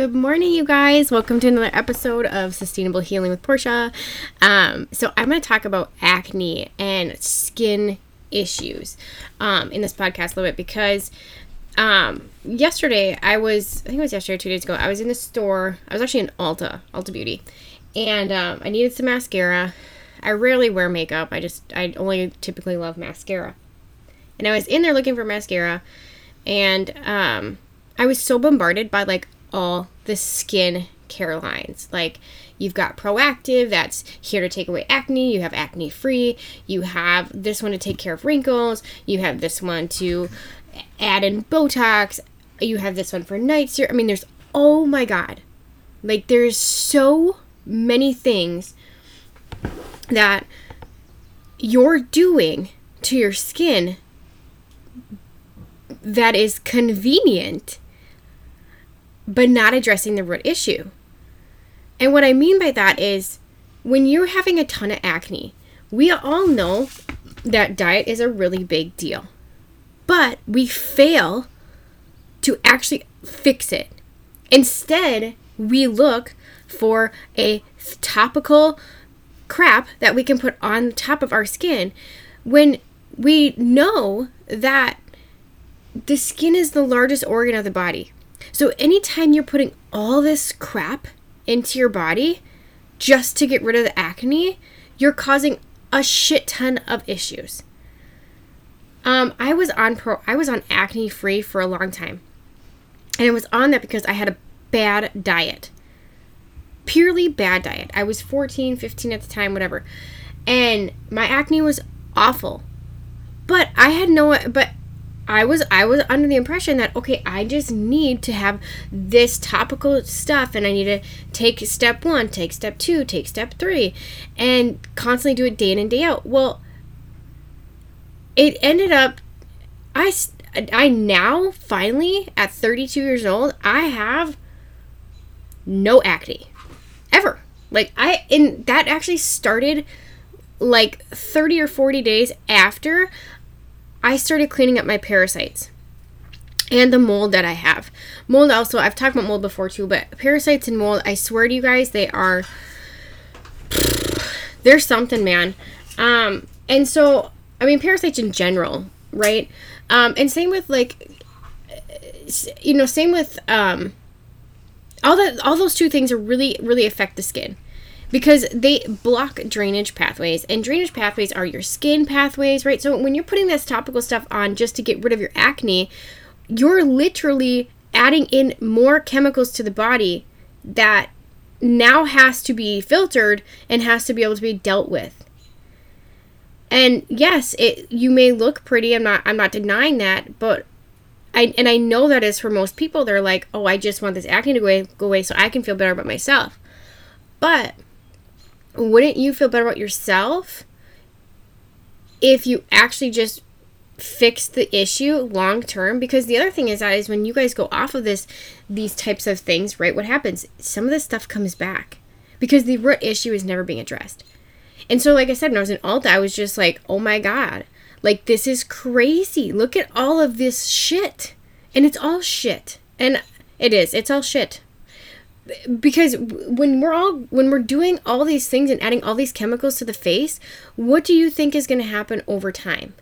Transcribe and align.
Good 0.00 0.14
morning, 0.14 0.52
you 0.52 0.64
guys. 0.64 1.10
Welcome 1.10 1.40
to 1.40 1.48
another 1.48 1.68
episode 1.74 2.24
of 2.24 2.54
Sustainable 2.54 3.00
Healing 3.00 3.30
with 3.30 3.42
Portia. 3.42 3.92
Um, 4.40 4.88
so, 4.92 5.12
I'm 5.14 5.28
going 5.28 5.42
to 5.42 5.46
talk 5.46 5.66
about 5.66 5.92
acne 6.00 6.70
and 6.78 7.22
skin 7.22 7.98
issues 8.30 8.96
um, 9.40 9.70
in 9.70 9.82
this 9.82 9.92
podcast 9.92 10.32
a 10.32 10.40
little 10.40 10.44
bit 10.44 10.56
because 10.56 11.10
um, 11.76 12.30
yesterday 12.44 13.18
I 13.20 13.36
was, 13.36 13.82
I 13.82 13.88
think 13.88 13.98
it 13.98 14.00
was 14.00 14.14
yesterday, 14.14 14.38
two 14.38 14.48
days 14.48 14.64
ago, 14.64 14.72
I 14.72 14.88
was 14.88 15.02
in 15.02 15.08
the 15.08 15.14
store. 15.14 15.76
I 15.86 15.92
was 15.92 16.00
actually 16.00 16.20
in 16.20 16.30
Ulta, 16.38 16.80
Ulta 16.94 17.12
Beauty, 17.12 17.42
and 17.94 18.32
um, 18.32 18.62
I 18.64 18.70
needed 18.70 18.94
some 18.94 19.04
mascara. 19.04 19.74
I 20.22 20.30
rarely 20.30 20.70
wear 20.70 20.88
makeup. 20.88 21.28
I 21.30 21.40
just, 21.40 21.62
I 21.76 21.92
only 21.98 22.32
typically 22.40 22.78
love 22.78 22.96
mascara. 22.96 23.54
And 24.38 24.48
I 24.48 24.52
was 24.52 24.66
in 24.66 24.80
there 24.80 24.94
looking 24.94 25.14
for 25.14 25.26
mascara, 25.26 25.82
and 26.46 26.90
um, 27.04 27.58
I 27.98 28.06
was 28.06 28.18
so 28.18 28.38
bombarded 28.38 28.90
by 28.90 29.02
like 29.02 29.28
all 29.52 29.88
the 30.04 30.16
skin 30.16 30.86
care 31.08 31.38
lines. 31.38 31.88
Like 31.92 32.18
you've 32.58 32.74
got 32.74 32.96
Proactiv 32.96 33.70
that's 33.70 34.04
here 34.20 34.40
to 34.40 34.48
take 34.48 34.68
away 34.68 34.86
acne, 34.88 35.32
you 35.32 35.40
have 35.40 35.52
acne 35.52 35.90
free, 35.90 36.36
you 36.66 36.82
have 36.82 37.30
this 37.34 37.62
one 37.62 37.72
to 37.72 37.78
take 37.78 37.98
care 37.98 38.14
of 38.14 38.24
wrinkles, 38.24 38.82
you 39.06 39.18
have 39.18 39.40
this 39.40 39.60
one 39.60 39.88
to 39.88 40.28
add 40.98 41.24
in 41.24 41.44
Botox, 41.44 42.20
you 42.60 42.78
have 42.78 42.94
this 42.94 43.12
one 43.12 43.24
for 43.24 43.38
night 43.38 43.70
serum. 43.70 43.90
I 43.90 43.96
mean, 43.96 44.06
there's 44.06 44.24
oh 44.54 44.86
my 44.86 45.04
god. 45.04 45.42
Like 46.02 46.28
there's 46.28 46.56
so 46.56 47.36
many 47.66 48.14
things 48.14 48.74
that 50.08 50.46
you're 51.58 52.00
doing 52.00 52.70
to 53.02 53.16
your 53.16 53.32
skin 53.32 53.96
that 56.02 56.34
is 56.34 56.58
convenient, 56.58 57.78
but 59.30 59.48
not 59.48 59.72
addressing 59.72 60.16
the 60.16 60.24
root 60.24 60.42
issue. 60.44 60.90
And 62.00 62.12
what 62.12 62.24
I 62.24 62.32
mean 62.32 62.58
by 62.58 62.72
that 62.72 62.98
is 62.98 63.38
when 63.84 64.06
you're 64.06 64.26
having 64.26 64.58
a 64.58 64.64
ton 64.64 64.90
of 64.90 64.98
acne, 65.02 65.54
we 65.90 66.10
all 66.10 66.48
know 66.48 66.88
that 67.44 67.76
diet 67.76 68.08
is 68.08 68.20
a 68.20 68.28
really 68.28 68.64
big 68.64 68.96
deal. 68.96 69.28
But 70.06 70.40
we 70.46 70.66
fail 70.66 71.46
to 72.42 72.58
actually 72.64 73.04
fix 73.24 73.72
it. 73.72 73.88
Instead, 74.50 75.34
we 75.56 75.86
look 75.86 76.34
for 76.66 77.12
a 77.38 77.62
topical 78.00 78.78
crap 79.46 79.86
that 80.00 80.14
we 80.14 80.24
can 80.24 80.38
put 80.38 80.56
on 80.60 80.92
top 80.92 81.22
of 81.22 81.32
our 81.32 81.44
skin 81.44 81.92
when 82.44 82.78
we 83.16 83.54
know 83.56 84.28
that 84.46 84.98
the 86.06 86.16
skin 86.16 86.56
is 86.56 86.70
the 86.70 86.82
largest 86.82 87.24
organ 87.26 87.54
of 87.54 87.64
the 87.64 87.70
body. 87.70 88.12
So 88.52 88.72
anytime 88.78 89.32
you're 89.32 89.44
putting 89.44 89.74
all 89.92 90.20
this 90.20 90.52
crap 90.52 91.08
into 91.46 91.78
your 91.78 91.88
body 91.88 92.40
just 92.98 93.36
to 93.38 93.46
get 93.46 93.62
rid 93.62 93.76
of 93.76 93.84
the 93.84 93.98
acne, 93.98 94.58
you're 94.98 95.12
causing 95.12 95.58
a 95.92 96.02
shit 96.02 96.46
ton 96.46 96.78
of 96.86 97.02
issues. 97.08 97.62
Um, 99.04 99.34
I 99.38 99.54
was 99.54 99.70
on 99.70 99.96
pro 99.96 100.20
I 100.26 100.36
was 100.36 100.48
on 100.48 100.62
acne 100.70 101.08
free 101.08 101.40
for 101.40 101.60
a 101.60 101.66
long 101.66 101.90
time. 101.90 102.20
And 103.18 103.28
I 103.28 103.30
was 103.32 103.46
on 103.52 103.70
that 103.70 103.82
because 103.82 104.04
I 104.04 104.12
had 104.12 104.28
a 104.28 104.36
bad 104.70 105.24
diet. 105.24 105.70
Purely 106.86 107.28
bad 107.28 107.62
diet. 107.62 107.90
I 107.94 108.02
was 108.02 108.20
14, 108.20 108.76
15 108.76 109.12
at 109.12 109.22
the 109.22 109.28
time, 109.28 109.52
whatever. 109.52 109.84
And 110.46 110.92
my 111.10 111.26
acne 111.26 111.60
was 111.60 111.80
awful. 112.16 112.62
But 113.46 113.70
I 113.76 113.90
had 113.90 114.08
no 114.08 114.38
but 114.48 114.70
I 115.30 115.44
was 115.44 115.62
I 115.70 115.84
was 115.84 116.02
under 116.08 116.26
the 116.26 116.34
impression 116.34 116.76
that 116.78 116.94
okay, 116.96 117.22
I 117.24 117.44
just 117.44 117.70
need 117.70 118.20
to 118.22 118.32
have 118.32 118.60
this 118.90 119.38
topical 119.38 120.02
stuff 120.02 120.56
and 120.56 120.66
I 120.66 120.72
need 120.72 120.84
to 120.84 121.00
take 121.32 121.60
step 121.60 122.04
1, 122.04 122.30
take 122.30 122.52
step 122.52 122.78
2, 122.78 123.04
take 123.04 123.28
step 123.28 123.54
3 123.54 123.94
and 124.36 124.80
constantly 124.96 125.36
do 125.36 125.44
it 125.44 125.56
day 125.56 125.70
in 125.70 125.78
and 125.78 125.88
day 125.88 126.02
out. 126.02 126.26
Well, 126.26 126.60
it 128.34 128.58
ended 128.60 128.90
up 128.90 129.20
I 129.94 130.12
I 130.72 130.88
now 130.88 131.52
finally 131.52 132.28
at 132.36 132.50
32 132.50 133.00
years 133.00 133.24
old, 133.24 133.54
I 133.62 133.82
have 133.82 134.36
no 135.64 136.02
acne 136.02 136.48
ever. 137.12 137.38
Like 137.70 137.92
I 137.96 138.24
and 138.32 138.66
that 138.66 138.88
actually 138.88 139.18
started 139.18 139.86
like 140.58 141.04
30 141.06 141.60
or 141.60 141.68
40 141.68 142.02
days 142.02 142.32
after 142.48 143.10
I 144.02 144.16
started 144.16 144.50
cleaning 144.50 144.78
up 144.78 144.84
my 144.84 144.98
parasites 144.98 145.70
and 146.70 146.92
the 146.92 146.98
mold 146.98 147.32
that 147.32 147.44
I 147.44 147.52
have. 147.52 147.90
Mold 148.28 148.50
also, 148.50 148.78
I've 148.78 148.94
talked 148.94 149.14
about 149.14 149.26
mold 149.26 149.42
before 149.42 149.68
too, 149.68 149.86
but 149.86 150.10
parasites 150.12 150.68
and 150.68 150.78
mold, 150.78 151.02
I 151.04 151.14
swear 151.14 151.48
to 151.48 151.54
you 151.54 151.62
guys, 151.62 151.90
they 151.90 152.08
are 152.10 152.44
there's 154.62 154.86
something, 154.86 155.24
man. 155.24 155.54
Um, 155.98 156.46
and 156.68 156.88
so 156.88 157.30
I 157.60 157.66
mean 157.66 157.80
parasites 157.80 158.18
in 158.18 158.32
general, 158.32 158.86
right? 159.12 159.50
Um, 159.90 160.14
and 160.16 160.30
same 160.30 160.50
with 160.50 160.68
like 160.70 161.10
you 162.62 162.74
know, 162.74 162.86
same 162.86 163.12
with 163.12 163.38
um 163.48 163.92
all 165.02 165.16
that 165.16 165.40
all 165.40 165.56
those 165.56 165.74
two 165.74 165.90
things 165.90 166.12
are 166.12 166.18
really 166.18 166.56
really 166.62 166.86
affect 166.86 167.16
the 167.16 167.22
skin 167.22 167.56
because 168.10 168.46
they 168.52 168.80
block 169.02 169.40
drainage 169.48 169.94
pathways 169.94 170.44
and 170.44 170.64
drainage 170.64 170.92
pathways 170.92 171.32
are 171.32 171.46
your 171.46 171.62
skin 171.62 172.04
pathways 172.04 172.64
right 172.64 172.82
so 172.82 172.96
when 172.96 173.14
you're 173.14 173.24
putting 173.24 173.46
this 173.46 173.64
topical 173.64 174.02
stuff 174.02 174.26
on 174.30 174.54
just 174.54 174.76
to 174.76 174.82
get 174.82 175.02
rid 175.02 175.12
of 175.12 175.20
your 175.20 175.30
acne 175.34 175.88
you're 176.48 176.84
literally 176.84 177.70
adding 177.94 178.26
in 178.26 178.54
more 178.60 179.00
chemicals 179.00 179.50
to 179.50 179.62
the 179.62 179.70
body 179.70 180.24
that 180.64 181.10
now 181.60 182.04
has 182.04 182.42
to 182.42 182.54
be 182.54 182.80
filtered 182.80 183.42
and 183.68 183.82
has 183.82 184.04
to 184.04 184.14
be 184.14 184.22
able 184.22 184.34
to 184.34 184.42
be 184.42 184.52
dealt 184.52 184.88
with 184.88 185.24
and 186.70 187.04
yes 187.08 187.54
it 187.58 187.90
you 187.90 188.10
may 188.10 188.32
look 188.32 188.64
pretty 188.64 188.94
i'm 188.94 189.02
not 189.02 189.22
i'm 189.24 189.36
not 189.36 189.52
denying 189.52 189.98
that 189.98 190.38
but 190.38 190.66
I, 191.32 191.54
and 191.56 191.68
I 191.68 191.76
know 191.76 192.08
that 192.08 192.24
is 192.24 192.40
for 192.40 192.50
most 192.50 192.76
people. 192.76 193.04
They're 193.04 193.20
like, 193.20 193.46
oh, 193.54 193.66
I 193.66 193.76
just 193.76 194.02
want 194.02 194.14
this 194.14 194.26
acne 194.26 194.54
to 194.54 194.58
go 194.58 194.66
away, 194.66 194.88
go 194.98 195.06
away 195.06 195.22
so 195.22 195.34
I 195.38 195.48
can 195.48 195.62
feel 195.62 195.76
better 195.76 195.92
about 195.92 196.06
myself. 196.06 196.58
But 197.38 197.74
wouldn't 198.74 199.16
you 199.16 199.32
feel 199.32 199.48
better 199.48 199.66
about 199.66 199.76
yourself 199.76 200.64
if 202.20 202.46
you 202.46 202.64
actually 202.70 203.10
just 203.10 203.42
fix 203.96 204.46
the 204.46 204.74
issue 204.76 205.16
long 205.16 205.62
term? 205.62 205.98
Because 205.98 206.26
the 206.26 206.38
other 206.38 206.50
thing 206.50 206.68
is 206.68 206.80
that 206.80 206.92
is 206.92 207.08
when 207.08 207.24
you 207.24 207.34
guys 207.34 207.54
go 207.54 207.68
off 207.70 207.94
of 207.94 208.04
this 208.04 208.26
these 208.68 208.94
types 208.94 209.26
of 209.26 209.40
things 209.40 209.80
right 209.80 209.96
what 209.96 210.06
happens? 210.06 210.46
Some 210.58 210.84
of 210.84 210.90
this 210.90 211.04
stuff 211.04 211.28
comes 211.28 211.54
back 211.54 211.98
because 212.38 212.64
the 212.64 212.78
root 212.78 212.98
issue 213.02 213.32
is 213.32 213.44
never 213.44 213.64
being 213.64 213.80
addressed. 213.80 214.24
And 214.88 215.00
so 215.00 215.12
like 215.12 215.28
i 215.28 215.34
said 215.34 215.50
when 215.50 215.58
i 215.58 215.60
was 215.60 215.70
in 215.70 215.78
Ulta 215.78 216.06
i 216.06 216.18
was 216.18 216.34
just 216.34 216.58
like 216.58 216.80
oh 216.88 216.98
my 216.98 217.20
god 217.20 217.64
like 218.02 218.24
this 218.24 218.46
is 218.46 218.64
crazy. 218.64 219.52
Look 219.52 219.76
at 219.76 219.90
all 219.94 220.20
of 220.20 220.38
this 220.38 220.66
shit. 220.66 221.34
And 221.74 221.84
it's 221.84 221.98
all 221.98 222.22
shit. 222.22 222.78
And 222.98 223.22
it 223.58 223.74
is. 223.74 223.92
It's 223.92 224.10
all 224.10 224.22
shit 224.22 224.62
because 225.78 226.16
when 226.16 226.80
we're 226.80 226.92
all 226.92 227.18
when 227.30 227.50
we're 227.50 227.58
doing 227.58 227.98
all 228.06 228.24
these 228.24 228.48
things 228.48 228.70
and 228.70 228.82
adding 228.82 229.02
all 229.02 229.14
these 229.14 229.32
chemicals 229.32 229.76
to 229.76 229.84
the 229.84 229.92
face 229.92 230.38
what 230.76 231.04
do 231.04 231.12
you 231.14 231.30
think 231.30 231.54
is 231.54 231.66
going 231.66 231.80
to 231.80 231.86
happen 231.86 232.22
over 232.26 232.52
time? 232.52 232.94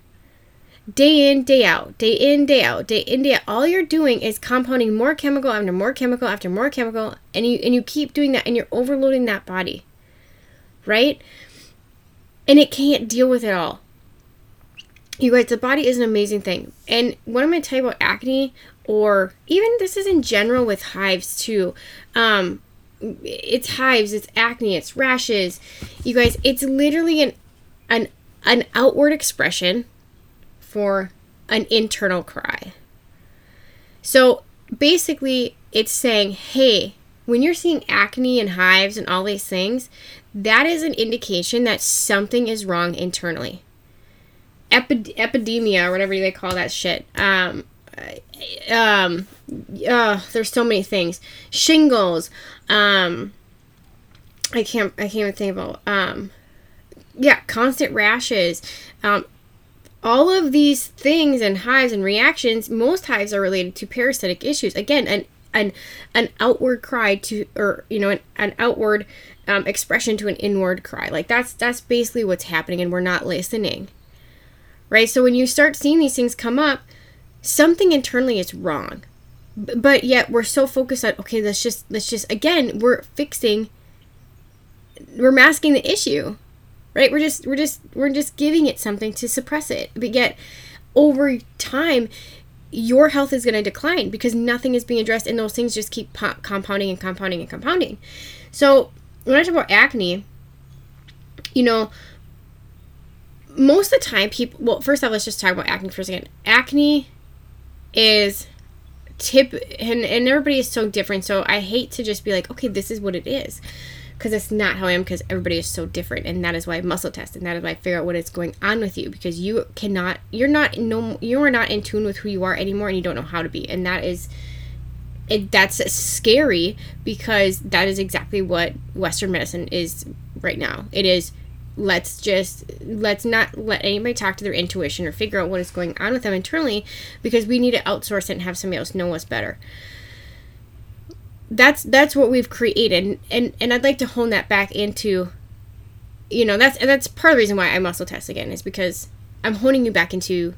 Day 0.92 1.30
in 1.30 1.44
day 1.44 1.64
out 1.64 1.98
day 1.98 2.12
in 2.12 2.46
day 2.46 2.62
out 2.62 2.86
day 2.86 3.00
in 3.00 3.22
day 3.22 3.34
out. 3.34 3.42
All 3.46 3.66
you're 3.66 3.82
doing 3.82 4.20
is 4.22 4.38
compounding 4.38 4.94
more 4.94 5.14
chemical 5.14 5.52
after 5.52 5.72
more 5.72 5.92
chemical 5.92 6.28
after 6.28 6.48
more 6.48 6.70
chemical 6.70 7.16
and 7.34 7.46
you 7.46 7.58
and 7.62 7.74
you 7.74 7.82
keep 7.82 8.14
doing 8.14 8.32
that 8.32 8.46
and 8.46 8.56
you're 8.56 8.68
overloading 8.72 9.26
that 9.26 9.44
body 9.44 9.84
right? 10.88 11.20
And 12.48 12.58
it 12.58 12.70
can't 12.70 13.08
deal 13.08 13.28
with 13.28 13.44
it 13.44 13.52
all. 13.52 13.80
You 15.18 15.32
guys 15.32 15.46
the 15.46 15.56
body 15.56 15.86
is 15.86 15.98
an 15.98 16.02
amazing 16.02 16.40
thing. 16.40 16.72
And 16.88 17.16
what 17.24 17.44
i'm 17.44 17.50
going 17.50 17.62
to 17.62 17.68
tell 17.68 17.78
you 17.78 17.86
about 17.86 17.98
acne 18.00 18.54
or 18.88 19.34
even 19.46 19.68
this 19.78 19.96
is 19.96 20.06
in 20.06 20.22
general 20.22 20.64
with 20.64 20.82
hives 20.82 21.38
too. 21.38 21.74
Um, 22.16 22.60
it's 23.00 23.76
hives, 23.76 24.12
it's 24.12 24.26
acne, 24.34 24.74
it's 24.74 24.96
rashes. 24.96 25.60
You 26.02 26.14
guys, 26.14 26.36
it's 26.42 26.64
literally 26.64 27.22
an 27.22 27.34
an 27.88 28.08
an 28.44 28.64
outward 28.74 29.12
expression 29.12 29.84
for 30.58 31.12
an 31.48 31.66
internal 31.70 32.22
cry. 32.22 32.72
So 34.02 34.42
basically, 34.76 35.54
it's 35.70 35.92
saying, 35.92 36.32
hey, 36.32 36.94
when 37.26 37.42
you're 37.42 37.54
seeing 37.54 37.88
acne 37.90 38.40
and 38.40 38.50
hives 38.50 38.96
and 38.96 39.06
all 39.06 39.24
these 39.24 39.44
things, 39.44 39.90
that 40.34 40.64
is 40.64 40.82
an 40.82 40.94
indication 40.94 41.64
that 41.64 41.82
something 41.82 42.48
is 42.48 42.64
wrong 42.64 42.94
internally. 42.94 43.62
Epid- 44.70 45.14
epidemia, 45.16 45.86
or 45.86 45.90
whatever 45.90 46.14
they 46.14 46.32
call 46.32 46.54
that 46.54 46.72
shit. 46.72 47.06
Um, 47.16 47.64
um 48.70 49.26
uh 49.88 50.20
there's 50.32 50.50
so 50.50 50.64
many 50.64 50.82
things. 50.82 51.20
Shingles 51.50 52.30
um 52.68 53.32
i 54.54 54.62
can't 54.62 54.94
i 54.96 55.02
can't 55.02 55.16
even 55.16 55.32
think 55.32 55.52
about 55.52 55.80
um 55.86 56.30
yeah 57.14 57.40
constant 57.46 57.92
rashes 57.92 58.62
um 59.02 59.24
all 60.02 60.30
of 60.30 60.52
these 60.52 60.86
things 60.88 61.40
and 61.40 61.58
hives 61.58 61.92
and 61.92 62.04
reactions 62.04 62.70
most 62.70 63.06
hives 63.06 63.32
are 63.32 63.40
related 63.40 63.74
to 63.76 63.86
parasitic 63.86 64.44
issues. 64.44 64.74
Again 64.74 65.06
and 65.08 65.24
an 65.54 65.72
an 66.14 66.28
outward 66.38 66.82
cry 66.82 67.16
to 67.16 67.46
or 67.56 67.84
you 67.88 67.98
know 67.98 68.10
an, 68.10 68.20
an 68.36 68.54
outward 68.58 69.06
um, 69.46 69.66
expression 69.66 70.16
to 70.18 70.28
an 70.28 70.36
inward 70.36 70.84
cry. 70.84 71.08
Like 71.08 71.26
that's 71.26 71.52
that's 71.52 71.80
basically 71.80 72.24
what's 72.24 72.44
happening 72.44 72.80
and 72.80 72.92
we're 72.92 73.00
not 73.00 73.26
listening. 73.26 73.88
Right? 74.88 75.08
So 75.08 75.22
when 75.22 75.34
you 75.34 75.46
start 75.46 75.76
seeing 75.76 75.98
these 75.98 76.16
things 76.16 76.34
come 76.34 76.58
up 76.58 76.80
something 77.48 77.92
internally 77.92 78.38
is 78.38 78.54
wrong. 78.54 79.04
But 79.56 80.04
yet 80.04 80.30
we're 80.30 80.44
so 80.44 80.66
focused 80.66 81.04
on 81.04 81.14
okay 81.18 81.42
let's 81.42 81.62
just 81.62 81.84
let's 81.90 82.08
just 82.08 82.30
again 82.30 82.78
we're 82.78 83.02
fixing 83.16 83.70
we're 85.16 85.32
masking 85.32 85.72
the 85.72 85.90
issue 85.90 86.36
right? 86.98 87.12
We're 87.12 87.20
just 87.20 87.46
we're 87.46 87.56
just 87.56 87.80
we're 87.94 88.10
just 88.10 88.36
giving 88.36 88.66
it 88.66 88.80
something 88.80 89.12
to 89.14 89.28
suppress 89.28 89.70
it. 89.70 89.90
But 89.94 90.14
yet 90.14 90.36
over 90.96 91.38
time 91.58 92.08
your 92.70 93.10
health 93.10 93.32
is 93.32 93.44
going 93.44 93.54
to 93.54 93.62
decline 93.62 94.10
because 94.10 94.34
nothing 94.34 94.74
is 94.74 94.84
being 94.84 95.00
addressed 95.00 95.26
and 95.26 95.38
those 95.38 95.54
things 95.54 95.74
just 95.74 95.90
keep 95.90 96.12
po- 96.12 96.34
compounding 96.42 96.90
and 96.90 97.00
compounding 97.00 97.40
and 97.40 97.48
compounding. 97.48 97.98
So 98.50 98.90
when 99.24 99.36
i 99.36 99.42
talk 99.42 99.52
about 99.52 99.70
acne 99.70 100.24
you 101.54 101.62
know 101.62 101.90
most 103.50 103.92
of 103.92 104.00
the 104.00 104.04
time 104.04 104.30
people 104.30 104.58
well 104.62 104.80
first 104.80 105.04
off 105.04 105.10
let's 105.10 105.24
just 105.24 105.40
talk 105.40 105.52
about 105.52 105.66
acne 105.68 105.88
for 105.88 106.00
a 106.00 106.04
second. 106.04 106.28
Acne 106.44 107.08
is 107.92 108.46
tip 109.18 109.52
and, 109.80 110.04
and 110.04 110.28
everybody 110.28 110.58
is 110.58 110.70
so 110.70 110.88
different 110.88 111.24
so 111.24 111.44
i 111.46 111.60
hate 111.60 111.90
to 111.90 112.04
just 112.04 112.24
be 112.24 112.32
like 112.32 112.50
okay 112.50 112.68
this 112.68 112.90
is 112.90 113.00
what 113.00 113.16
it 113.16 113.26
is 113.26 113.60
because 114.18 114.32
it's 114.32 114.50
not 114.50 114.76
how 114.76 114.88
I 114.88 114.92
am 114.92 115.02
because 115.02 115.22
everybody 115.30 115.58
is 115.58 115.66
so 115.68 115.86
different 115.86 116.26
and 116.26 116.44
that 116.44 116.56
is 116.56 116.66
why 116.66 116.74
I 116.74 116.80
muscle 116.80 117.12
test 117.12 117.36
and 117.36 117.46
that 117.46 117.56
is 117.56 117.62
why 117.62 117.70
I 117.70 117.74
figure 117.76 118.00
out 118.00 118.04
what 118.04 118.16
is 118.16 118.30
going 118.30 118.56
on 118.60 118.80
with 118.80 118.98
you 118.98 119.10
because 119.10 119.38
you 119.38 119.66
cannot 119.76 120.18
you're 120.32 120.48
not 120.48 120.76
no 120.76 121.18
you 121.20 121.40
are 121.40 121.52
not 121.52 121.70
in 121.70 121.82
tune 121.82 122.04
with 122.04 122.18
who 122.18 122.28
you 122.28 122.42
are 122.42 122.56
anymore 122.56 122.88
and 122.88 122.96
you 122.96 123.02
don't 123.02 123.14
know 123.14 123.22
how 123.22 123.42
to 123.42 123.48
be 123.48 123.68
and 123.70 123.86
that 123.86 124.02
is 124.02 124.28
it 125.28 125.52
that's 125.52 125.92
scary 125.92 126.76
because 127.04 127.60
that 127.60 127.86
is 127.86 128.00
exactly 128.00 128.42
what 128.42 128.72
western 128.94 129.30
medicine 129.30 129.68
is 129.68 130.04
right 130.40 130.58
now. 130.58 130.86
It 130.92 131.04
is 131.04 131.32
let's 131.78 132.20
just 132.20 132.64
let's 132.82 133.24
not 133.24 133.56
let 133.56 133.84
anybody 133.84 134.12
talk 134.12 134.36
to 134.36 134.44
their 134.44 134.52
intuition 134.52 135.06
or 135.06 135.12
figure 135.12 135.40
out 135.40 135.48
what 135.48 135.60
is 135.60 135.70
going 135.70 135.96
on 135.98 136.12
with 136.12 136.22
them 136.22 136.34
internally 136.34 136.84
because 137.22 137.46
we 137.46 137.58
need 137.58 137.70
to 137.70 137.82
outsource 137.82 138.28
it 138.28 138.34
and 138.34 138.42
have 138.42 138.58
somebody 138.58 138.78
else 138.78 138.94
know 138.94 139.14
us 139.14 139.24
better. 139.24 139.58
That's 141.50 141.82
that's 141.82 142.14
what 142.14 142.30
we've 142.30 142.50
created. 142.50 143.18
And 143.30 143.54
and 143.60 143.72
I'd 143.72 143.84
like 143.84 143.98
to 143.98 144.06
hone 144.06 144.30
that 144.30 144.48
back 144.48 144.72
into 144.72 145.30
you 146.30 146.44
know 146.44 146.58
that's 146.58 146.78
that's 146.78 147.06
part 147.06 147.32
of 147.32 147.36
the 147.36 147.42
reason 147.42 147.56
why 147.56 147.68
I 147.68 147.78
muscle 147.78 148.04
test 148.04 148.28
again 148.28 148.50
is 148.50 148.60
because 148.60 149.08
I'm 149.42 149.54
honing 149.54 149.86
you 149.86 149.92
back 149.92 150.12
into 150.12 150.54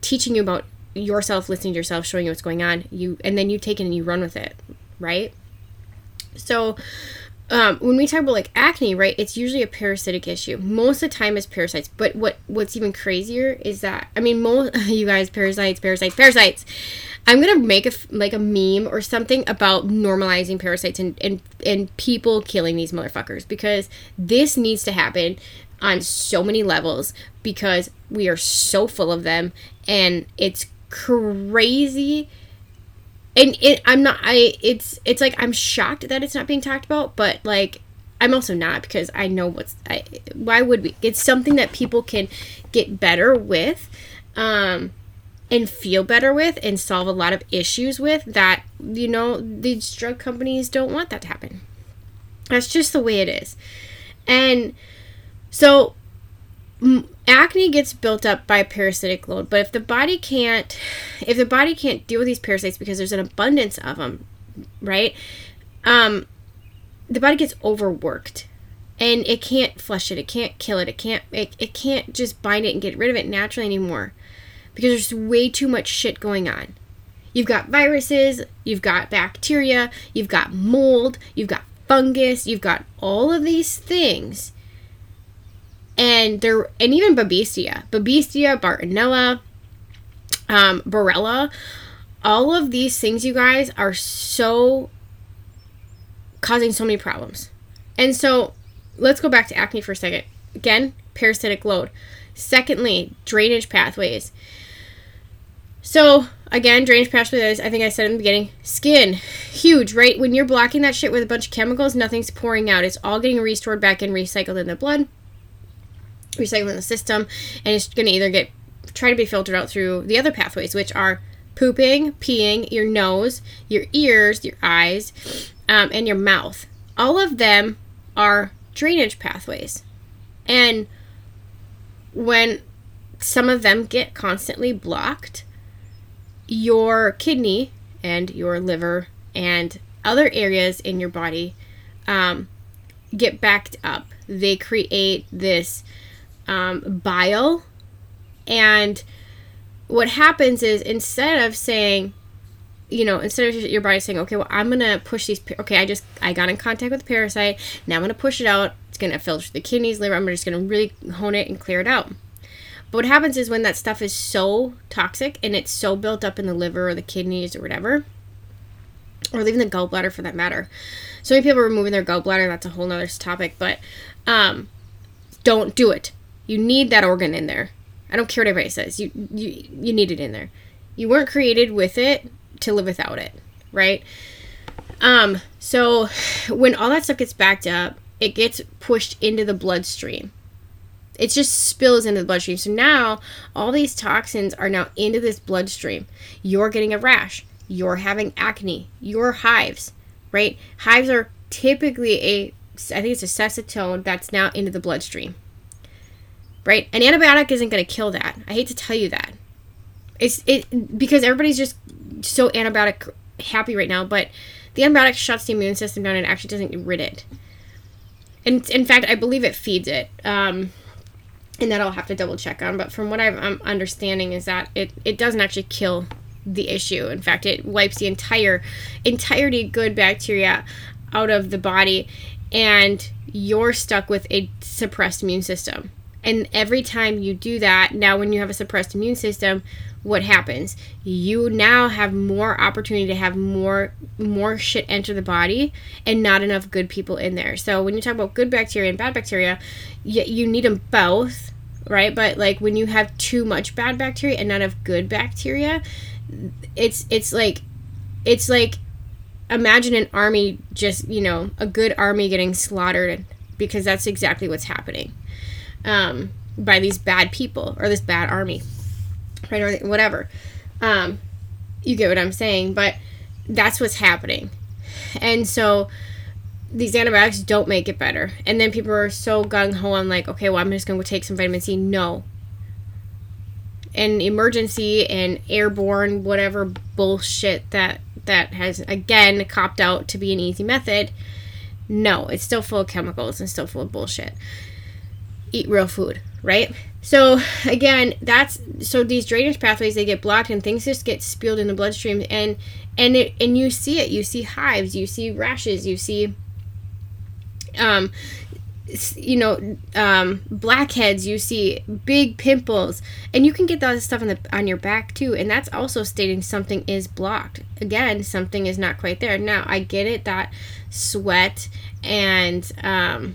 teaching 0.00 0.34
you 0.34 0.42
about 0.42 0.64
yourself 0.94 1.48
listening 1.48 1.74
to 1.74 1.78
yourself 1.78 2.06
showing 2.06 2.24
you 2.24 2.30
what's 2.30 2.42
going 2.42 2.62
on. 2.62 2.84
You 2.90 3.18
and 3.22 3.36
then 3.36 3.50
you 3.50 3.58
take 3.58 3.78
it 3.78 3.84
and 3.84 3.94
you 3.94 4.02
run 4.02 4.20
with 4.20 4.36
it 4.36 4.56
right? 4.98 5.32
So 6.36 6.76
um, 7.48 7.78
when 7.78 7.96
we 7.96 8.06
talk 8.06 8.20
about 8.20 8.32
like 8.32 8.50
acne 8.56 8.94
right 8.94 9.14
it's 9.18 9.36
usually 9.36 9.62
a 9.62 9.66
parasitic 9.66 10.26
issue. 10.26 10.56
Most 10.58 11.02
of 11.02 11.10
the 11.10 11.16
time 11.16 11.36
it's 11.36 11.46
parasites 11.46 11.88
but 11.96 12.16
what 12.16 12.38
what's 12.46 12.76
even 12.76 12.92
crazier 12.92 13.58
is 13.64 13.80
that 13.82 14.08
i 14.16 14.20
mean 14.20 14.40
most 14.40 14.74
you 14.86 15.06
guys 15.06 15.30
parasites 15.30 15.80
parasites 15.80 16.14
parasites. 16.14 16.64
I'm 17.28 17.40
gonna 17.40 17.58
make 17.58 17.86
a 17.86 17.92
like 18.10 18.32
a 18.32 18.38
meme 18.38 18.86
or 18.92 19.00
something 19.00 19.44
about 19.48 19.88
normalizing 19.88 20.58
parasites 20.58 20.98
and 20.98 21.18
and 21.20 21.40
and 21.64 21.94
people 21.96 22.40
killing 22.42 22.76
these 22.76 22.92
motherfuckers 22.92 23.46
because 23.46 23.88
this 24.16 24.56
needs 24.56 24.84
to 24.84 24.92
happen 24.92 25.36
on 25.82 26.00
so 26.00 26.42
many 26.42 26.62
levels 26.62 27.12
because 27.42 27.90
we 28.10 28.28
are 28.28 28.36
so 28.36 28.86
full 28.86 29.12
of 29.12 29.24
them 29.24 29.52
and 29.86 30.26
it's 30.38 30.66
crazy 30.88 32.28
and 33.36 33.56
it 33.60 33.80
i'm 33.84 34.02
not 34.02 34.18
i 34.22 34.54
it's 34.62 34.98
it's 35.04 35.20
like 35.20 35.34
i'm 35.38 35.52
shocked 35.52 36.08
that 36.08 36.24
it's 36.24 36.34
not 36.34 36.46
being 36.46 36.60
talked 36.60 36.84
about 36.84 37.14
but 37.16 37.38
like 37.44 37.80
i'm 38.20 38.34
also 38.34 38.54
not 38.54 38.82
because 38.82 39.10
i 39.14 39.28
know 39.28 39.46
what's 39.46 39.76
i 39.88 40.02
why 40.34 40.62
would 40.62 40.82
we 40.82 40.96
it's 41.02 41.22
something 41.22 41.56
that 41.56 41.72
people 41.72 42.02
can 42.02 42.28
get 42.72 42.98
better 42.98 43.34
with 43.34 43.88
um 44.36 44.90
and 45.50 45.70
feel 45.70 46.02
better 46.02 46.32
with 46.34 46.58
and 46.62 46.80
solve 46.80 47.06
a 47.06 47.12
lot 47.12 47.32
of 47.32 47.42
issues 47.50 48.00
with 48.00 48.24
that 48.24 48.62
you 48.80 49.06
know 49.06 49.40
these 49.40 49.94
drug 49.94 50.18
companies 50.18 50.68
don't 50.68 50.92
want 50.92 51.10
that 51.10 51.22
to 51.22 51.28
happen. 51.28 51.60
That's 52.48 52.68
just 52.68 52.92
the 52.92 53.00
way 53.00 53.20
it 53.20 53.28
is. 53.28 53.56
And 54.26 54.74
so 55.50 55.94
acne 57.28 57.68
gets 57.70 57.92
built 57.92 58.24
up 58.24 58.46
by 58.46 58.62
parasitic 58.62 59.26
load 59.28 59.50
but 59.50 59.60
if 59.60 59.72
the 59.72 59.80
body 59.80 60.18
can't 60.18 60.78
if 61.26 61.36
the 61.36 61.44
body 61.44 61.74
can't 61.74 62.06
deal 62.06 62.20
with 62.20 62.26
these 62.26 62.38
parasites 62.38 62.78
because 62.78 62.98
there's 62.98 63.12
an 63.12 63.20
abundance 63.20 63.78
of 63.78 63.96
them 63.96 64.24
right 64.80 65.14
um 65.84 66.26
the 67.08 67.20
body 67.20 67.36
gets 67.36 67.54
overworked 67.64 68.46
and 68.98 69.26
it 69.26 69.42
can't 69.42 69.80
flush 69.80 70.10
it 70.10 70.18
it 70.18 70.28
can't 70.28 70.58
kill 70.58 70.78
it 70.78 70.88
it 70.88 70.98
can't 70.98 71.22
it, 71.32 71.54
it 71.58 71.74
can't 71.74 72.12
just 72.14 72.40
bind 72.42 72.64
it 72.64 72.72
and 72.72 72.82
get 72.82 72.96
rid 72.96 73.10
of 73.10 73.16
it 73.16 73.26
naturally 73.26 73.66
anymore 73.66 74.12
because 74.76 75.10
there's 75.10 75.28
way 75.28 75.48
too 75.48 75.66
much 75.66 75.88
shit 75.88 76.20
going 76.20 76.48
on. 76.48 76.74
You've 77.32 77.46
got 77.46 77.68
viruses, 77.68 78.42
you've 78.62 78.82
got 78.82 79.10
bacteria, 79.10 79.90
you've 80.14 80.28
got 80.28 80.52
mold, 80.52 81.18
you've 81.34 81.48
got 81.48 81.62
fungus, 81.88 82.46
you've 82.46 82.60
got 82.60 82.84
all 82.98 83.32
of 83.32 83.42
these 83.42 83.78
things. 83.78 84.52
And 85.98 86.40
there 86.40 86.68
and 86.78 86.92
even 86.92 87.16
Babesia, 87.16 87.88
Babesia, 87.90 88.60
Bartonella, 88.60 89.40
um, 90.48 90.82
Borrelia, 90.82 91.50
all 92.22 92.54
of 92.54 92.70
these 92.70 92.98
things, 92.98 93.24
you 93.24 93.32
guys, 93.32 93.70
are 93.78 93.94
so 93.94 94.90
causing 96.40 96.72
so 96.72 96.84
many 96.84 96.96
problems. 96.96 97.50
And 97.98 98.14
so 98.14 98.52
let's 98.98 99.20
go 99.20 99.28
back 99.28 99.48
to 99.48 99.56
acne 99.56 99.80
for 99.80 99.92
a 99.92 99.96
second. 99.96 100.24
Again, 100.54 100.92
parasitic 101.14 101.64
load. 101.64 101.90
Secondly, 102.34 103.14
drainage 103.24 103.68
pathways. 103.68 104.32
So 105.82 106.26
again, 106.50 106.84
drainage 106.84 107.10
pathways. 107.10 107.60
I 107.60 107.70
think 107.70 107.84
I 107.84 107.88
said 107.88 108.06
in 108.06 108.12
the 108.12 108.18
beginning. 108.18 108.50
Skin, 108.62 109.14
huge, 109.14 109.94
right? 109.94 110.18
When 110.18 110.34
you're 110.34 110.44
blocking 110.44 110.82
that 110.82 110.94
shit 110.94 111.12
with 111.12 111.22
a 111.22 111.26
bunch 111.26 111.46
of 111.46 111.52
chemicals, 111.52 111.94
nothing's 111.94 112.30
pouring 112.30 112.68
out. 112.68 112.84
It's 112.84 112.98
all 113.02 113.20
getting 113.20 113.40
restored 113.40 113.80
back 113.80 114.02
and 114.02 114.12
recycled 114.12 114.58
in 114.58 114.66
the 114.66 114.76
blood, 114.76 115.08
recycled 116.36 116.70
in 116.70 116.76
the 116.76 116.82
system, 116.82 117.26
and 117.64 117.74
it's 117.74 117.88
gonna 117.88 118.10
either 118.10 118.30
get 118.30 118.50
try 118.94 119.10
to 119.10 119.16
be 119.16 119.26
filtered 119.26 119.54
out 119.54 119.68
through 119.68 120.02
the 120.02 120.18
other 120.18 120.32
pathways, 120.32 120.74
which 120.74 120.94
are 120.94 121.20
pooping, 121.54 122.12
peeing, 122.14 122.70
your 122.70 122.86
nose, 122.86 123.42
your 123.68 123.84
ears, 123.92 124.44
your 124.44 124.56
eyes, 124.62 125.12
um, 125.68 125.90
and 125.92 126.06
your 126.06 126.16
mouth. 126.16 126.66
All 126.96 127.18
of 127.20 127.38
them 127.38 127.76
are 128.16 128.52
drainage 128.74 129.18
pathways, 129.18 129.82
and 130.46 130.86
when 132.14 132.62
some 133.18 133.48
of 133.48 133.62
them 133.62 133.86
get 133.86 134.14
constantly 134.14 134.72
blocked 134.72 135.44
your 136.48 137.12
kidney 137.12 137.70
and 138.02 138.30
your 138.30 138.60
liver 138.60 139.08
and 139.34 139.78
other 140.04 140.30
areas 140.32 140.80
in 140.80 141.00
your 141.00 141.08
body 141.08 141.54
um, 142.06 142.48
get 143.16 143.40
backed 143.40 143.76
up. 143.82 144.06
They 144.28 144.56
create 144.56 145.26
this 145.32 145.82
um, 146.48 147.00
bile. 147.02 147.62
And 148.46 149.02
what 149.88 150.10
happens 150.10 150.62
is 150.62 150.82
instead 150.82 151.44
of 151.46 151.56
saying, 151.56 152.14
you 152.88 153.04
know, 153.04 153.18
instead 153.18 153.48
of 153.48 153.60
your 153.62 153.80
body 153.80 153.98
saying, 154.00 154.18
okay, 154.20 154.36
well, 154.36 154.46
I'm 154.48 154.68
going 154.68 154.80
to 154.80 155.00
push 155.04 155.26
these, 155.26 155.40
okay, 155.58 155.78
I 155.78 155.86
just, 155.86 156.04
I 156.22 156.32
got 156.32 156.48
in 156.48 156.56
contact 156.56 156.90
with 156.90 157.00
the 157.00 157.06
parasite. 157.06 157.58
Now 157.86 157.96
I'm 157.96 158.02
going 158.02 158.08
to 158.08 158.14
push 158.14 158.40
it 158.40 158.46
out. 158.46 158.74
It's 158.88 158.98
going 158.98 159.12
to 159.12 159.18
filter 159.18 159.50
the 159.50 159.60
kidneys, 159.60 159.98
liver. 160.00 160.14
I'm 160.14 160.26
just 160.26 160.44
going 160.44 160.58
to 160.58 160.68
really 160.68 160.92
hone 161.14 161.34
it 161.34 161.48
and 161.48 161.58
clear 161.58 161.80
it 161.80 161.88
out. 161.88 162.12
But 162.90 162.98
what 162.98 163.04
happens 163.06 163.36
is 163.36 163.50
when 163.50 163.62
that 163.62 163.76
stuff 163.76 164.00
is 164.00 164.12
so 164.12 164.74
toxic 164.88 165.38
and 165.42 165.56
it's 165.56 165.72
so 165.72 165.96
built 165.96 166.24
up 166.24 166.38
in 166.38 166.46
the 166.46 166.54
liver 166.54 166.88
or 166.88 166.94
the 166.94 167.02
kidneys 167.02 167.56
or 167.56 167.60
whatever, 167.60 168.04
or 169.32 169.40
even 169.40 169.58
the 169.58 169.66
gallbladder 169.66 170.12
for 170.12 170.22
that 170.22 170.36
matter. 170.36 170.68
So 171.22 171.34
many 171.34 171.42
people 171.42 171.58
are 171.58 171.64
removing 171.64 171.92
their 171.92 172.04
gallbladder. 172.04 172.46
That's 172.46 172.66
a 172.66 172.70
whole 172.70 172.86
nother 172.86 173.08
topic, 173.08 173.56
but 173.58 173.80
um, 174.26 174.68
don't 175.42 175.74
do 175.74 175.90
it. 175.90 176.12
You 176.46 176.58
need 176.58 176.90
that 176.90 177.04
organ 177.04 177.34
in 177.34 177.46
there. 177.46 177.70
I 178.10 178.16
don't 178.16 178.28
care 178.28 178.42
what 178.42 178.48
anybody 178.48 178.68
says. 178.68 179.00
You 179.00 179.10
you 179.34 179.68
you 179.70 179.92
need 179.92 180.10
it 180.10 180.20
in 180.20 180.32
there. 180.32 180.50
You 180.94 181.08
weren't 181.08 181.28
created 181.28 181.72
with 181.72 181.98
it 181.98 182.30
to 182.60 182.72
live 182.72 182.86
without 182.86 183.18
it, 183.18 183.32
right? 183.72 184.02
Um, 185.00 185.40
so 185.58 186.08
when 186.48 186.74
all 186.74 186.88
that 186.90 187.04
stuff 187.04 187.18
gets 187.18 187.32
backed 187.32 187.66
up, 187.66 187.98
it 188.20 188.34
gets 188.34 188.60
pushed 188.80 189.22
into 189.22 189.44
the 189.44 189.54
bloodstream 189.54 190.32
it 191.18 191.28
just 191.28 191.66
spills 191.66 192.06
into 192.06 192.20
the 192.20 192.26
bloodstream. 192.26 192.56
So 192.56 192.70
now 192.70 193.20
all 193.54 193.72
these 193.72 193.94
toxins 193.94 194.54
are 194.54 194.68
now 194.68 194.88
into 194.96 195.20
this 195.20 195.38
bloodstream. 195.38 196.06
You're 196.42 196.70
getting 196.70 196.92
a 196.92 196.98
rash. 196.98 197.44
You're 197.68 197.96
having 197.96 198.32
acne. 198.36 198.88
Your 199.00 199.32
hives, 199.32 199.92
right? 200.32 200.58
Hives 200.78 201.08
are 201.08 201.30
typically 201.50 202.22
a, 202.22 202.54
I 202.94 203.02
think 203.02 203.06
it's 203.06 203.22
a 203.22 203.42
acetone 203.42 204.04
that's 204.04 204.32
now 204.32 204.50
into 204.54 204.70
the 204.70 204.80
bloodstream, 204.80 205.34
right? 206.66 206.88
An 206.92 207.00
antibiotic 207.00 207.50
isn't 207.50 207.68
going 207.68 207.84
to 207.84 207.90
kill 207.90 208.10
that. 208.10 208.36
I 208.46 208.52
hate 208.52 208.68
to 208.68 208.74
tell 208.74 208.96
you 208.96 209.08
that. 209.10 209.32
It's 210.18 210.42
it 210.46 210.98
because 210.98 211.22
everybody's 211.22 211.56
just 211.56 211.76
so 212.22 212.50
antibiotic 212.50 213.08
happy 213.40 213.76
right 213.76 213.88
now, 213.88 214.04
but 214.04 214.28
the 214.74 214.82
antibiotic 214.82 215.14
shuts 215.14 215.44
the 215.44 215.52
immune 215.52 215.74
system 215.74 216.02
down 216.02 216.16
and 216.16 216.26
actually 216.26 216.48
doesn't 216.48 216.84
rid 216.84 217.00
it. 217.00 217.24
And 218.44 218.68
in 218.70 218.84
fact, 218.84 219.06
I 219.08 219.14
believe 219.14 219.44
it 219.44 219.54
feeds 219.54 219.88
it. 219.88 220.10
Um, 220.24 220.72
and 221.58 221.70
that 221.72 221.80
I'll 221.80 221.92
have 221.92 222.06
to 222.06 222.14
double 222.14 222.36
check 222.36 222.62
on. 222.62 222.76
But 222.76 222.92
from 222.92 223.10
what 223.10 223.20
I'm 223.20 223.60
understanding 223.62 224.32
is 224.32 224.44
that 224.44 224.68
it, 224.74 224.92
it 225.04 225.16
doesn't 225.16 225.40
actually 225.40 225.64
kill 225.64 226.06
the 226.44 226.68
issue. 226.68 227.06
In 227.08 227.22
fact, 227.22 227.46
it 227.46 227.64
wipes 227.64 227.98
the 227.98 228.06
entire 228.06 228.62
entirety 229.04 229.64
good 229.64 229.94
bacteria 229.94 230.64
out 231.12 231.30
of 231.30 231.50
the 231.50 231.58
body, 231.58 232.08
and 232.52 233.10
you're 233.26 233.72
stuck 233.72 234.08
with 234.08 234.26
a 234.30 234.50
suppressed 234.60 235.22
immune 235.22 235.42
system. 235.42 235.90
And 236.26 236.48
every 236.52 236.82
time 236.82 237.20
you 237.20 237.34
do 237.34 237.60
that, 237.60 237.92
now 237.94 238.18
when 238.18 238.32
you 238.32 238.40
have 238.40 238.50
a 238.50 238.54
suppressed 238.54 238.96
immune 238.96 239.14
system, 239.14 239.62
what 240.02 240.22
happens? 240.22 240.76
You 241.04 241.48
now 241.48 241.88
have 241.88 242.12
more 242.12 242.60
opportunity 242.60 243.06
to 243.06 243.14
have 243.14 243.36
more 243.36 243.92
more 244.18 244.58
shit 244.58 244.84
enter 244.88 245.14
the 245.14 245.22
body 245.22 245.72
and 246.04 246.22
not 246.22 246.42
enough 246.42 246.70
good 246.70 246.88
people 246.88 247.16
in 247.16 247.36
there. 247.36 247.56
So 247.56 247.82
when 247.82 247.94
you 247.94 248.02
talk 248.02 248.14
about 248.14 248.34
good 248.34 248.50
bacteria 248.50 248.88
and 248.88 248.98
bad 248.98 249.14
bacteria, 249.14 249.58
you, 250.04 250.22
you 250.22 250.46
need 250.46 250.64
them 250.64 250.80
both, 250.90 251.52
right? 251.88 252.14
But 252.14 252.36
like 252.36 252.60
when 252.60 252.76
you 252.76 252.86
have 252.86 253.16
too 253.18 253.44
much 253.44 253.74
bad 253.74 253.96
bacteria 253.96 254.36
and 254.36 254.48
not 254.48 254.60
enough 254.62 254.76
good 254.84 255.08
bacteria, 255.08 255.82
it's 256.74 257.06
it's 257.08 257.32
like 257.32 257.62
it's 258.24 258.48
like 258.48 258.76
imagine 259.48 259.94
an 259.94 260.08
army 260.12 260.58
just, 260.72 261.06
you 261.08 261.20
know, 261.20 261.50
a 261.58 261.66
good 261.66 261.94
army 261.96 262.28
getting 262.28 262.52
slaughtered 262.52 263.24
because 263.58 263.84
that's 263.84 264.06
exactly 264.06 264.48
what's 264.48 264.64
happening. 264.64 265.12
Um, 265.86 266.30
by 266.58 266.80
these 266.80 266.98
bad 266.98 267.32
people 267.32 267.76
or 267.78 267.88
this 267.88 268.00
bad 268.00 268.28
army 268.28 268.62
right 269.50 269.62
or 269.62 269.88
whatever. 269.88 270.28
Um, 270.80 271.20
you 271.82 271.96
get 271.96 272.08
what 272.08 272.18
i'm 272.18 272.32
saying 272.32 272.74
but 272.74 272.96
that's 273.48 273.80
what's 273.80 273.96
happening. 273.96 274.50
And 275.20 275.46
so 275.46 275.88
these 276.72 276.94
antibiotics 276.96 277.38
don't 277.40 277.68
make 277.68 277.88
it 277.88 277.98
better. 277.98 278.32
And 278.44 278.60
then 278.60 278.72
people 278.72 278.92
are 278.92 279.10
so 279.10 279.44
gung-ho 279.44 279.92
on 279.92 280.08
like 280.08 280.28
okay 280.28 280.48
well 280.48 280.58
i'm 280.58 280.70
just 280.70 280.86
going 280.86 280.98
to 280.98 281.04
go 281.04 281.08
take 281.08 281.24
some 281.24 281.36
vitamin 281.36 281.60
c. 281.60 281.76
No. 281.76 282.24
And 283.94 284.20
Emergen-C 284.20 285.06
and 285.06 285.40
airborne 285.48 286.22
whatever 286.22 286.64
bullshit 286.64 287.70
that 287.70 288.00
that 288.26 288.52
has 288.54 288.80
again 288.80 289.44
copped 289.44 289.80
out 289.80 290.08
to 290.08 290.18
be 290.18 290.32
an 290.32 290.40
easy 290.40 290.64
method 290.64 291.12
no 291.88 292.26
it's 292.26 292.42
still 292.42 292.60
full 292.60 292.80
of 292.80 292.88
chemicals 292.88 293.38
and 293.38 293.48
still 293.48 293.68
full 293.68 293.82
of 293.82 293.92
bullshit 293.92 294.32
eat 295.52 295.68
real 295.68 295.88
food 295.88 296.20
right? 296.46 296.72
So 297.02 297.40
again, 297.66 298.14
that's 298.22 298.58
so 298.80 299.04
these 299.04 299.26
drainage 299.26 299.60
pathways 299.60 299.96
they 299.96 300.06
get 300.06 300.22
blocked 300.22 300.48
and 300.48 300.62
things 300.62 300.84
just 300.84 301.04
get 301.04 301.22
spilled 301.22 301.58
in 301.58 301.66
the 301.66 301.74
bloodstream 301.74 302.24
and 302.30 302.56
and 302.96 303.16
it 303.16 303.34
and 303.40 303.58
you 303.58 303.70
see 303.70 304.00
it. 304.00 304.08
You 304.10 304.22
see 304.22 304.42
hives, 304.42 304.96
you 304.96 305.06
see 305.06 305.30
rashes, 305.30 305.86
you 305.86 305.98
see 305.98 306.34
um 307.78 308.10
you 309.16 309.36
know 309.36 309.76
um, 309.96 310.42
blackheads 310.48 311.26
you 311.26 311.38
see 311.38 311.80
big 312.04 312.38
pimples 312.38 313.02
and 313.34 313.44
you 313.44 313.52
can 313.52 313.66
get 313.66 313.80
that 313.80 314.00
stuff 314.00 314.22
on 314.22 314.28
the 314.28 314.38
on 314.52 314.68
your 314.68 314.76
back 314.76 315.12
too 315.12 315.34
and 315.34 315.50
that's 315.50 315.68
also 315.72 316.04
stating 316.04 316.40
something 316.40 316.84
is 316.86 317.08
blocked. 317.08 317.62
Again 317.80 318.22
something 318.22 318.66
is 318.66 318.78
not 318.78 318.98
quite 318.98 319.18
there. 319.18 319.36
Now 319.36 319.64
i 319.66 319.80
get 319.80 320.06
it 320.06 320.24
that 320.24 320.52
sweat 320.90 321.68
and 322.04 322.70
um, 322.84 323.34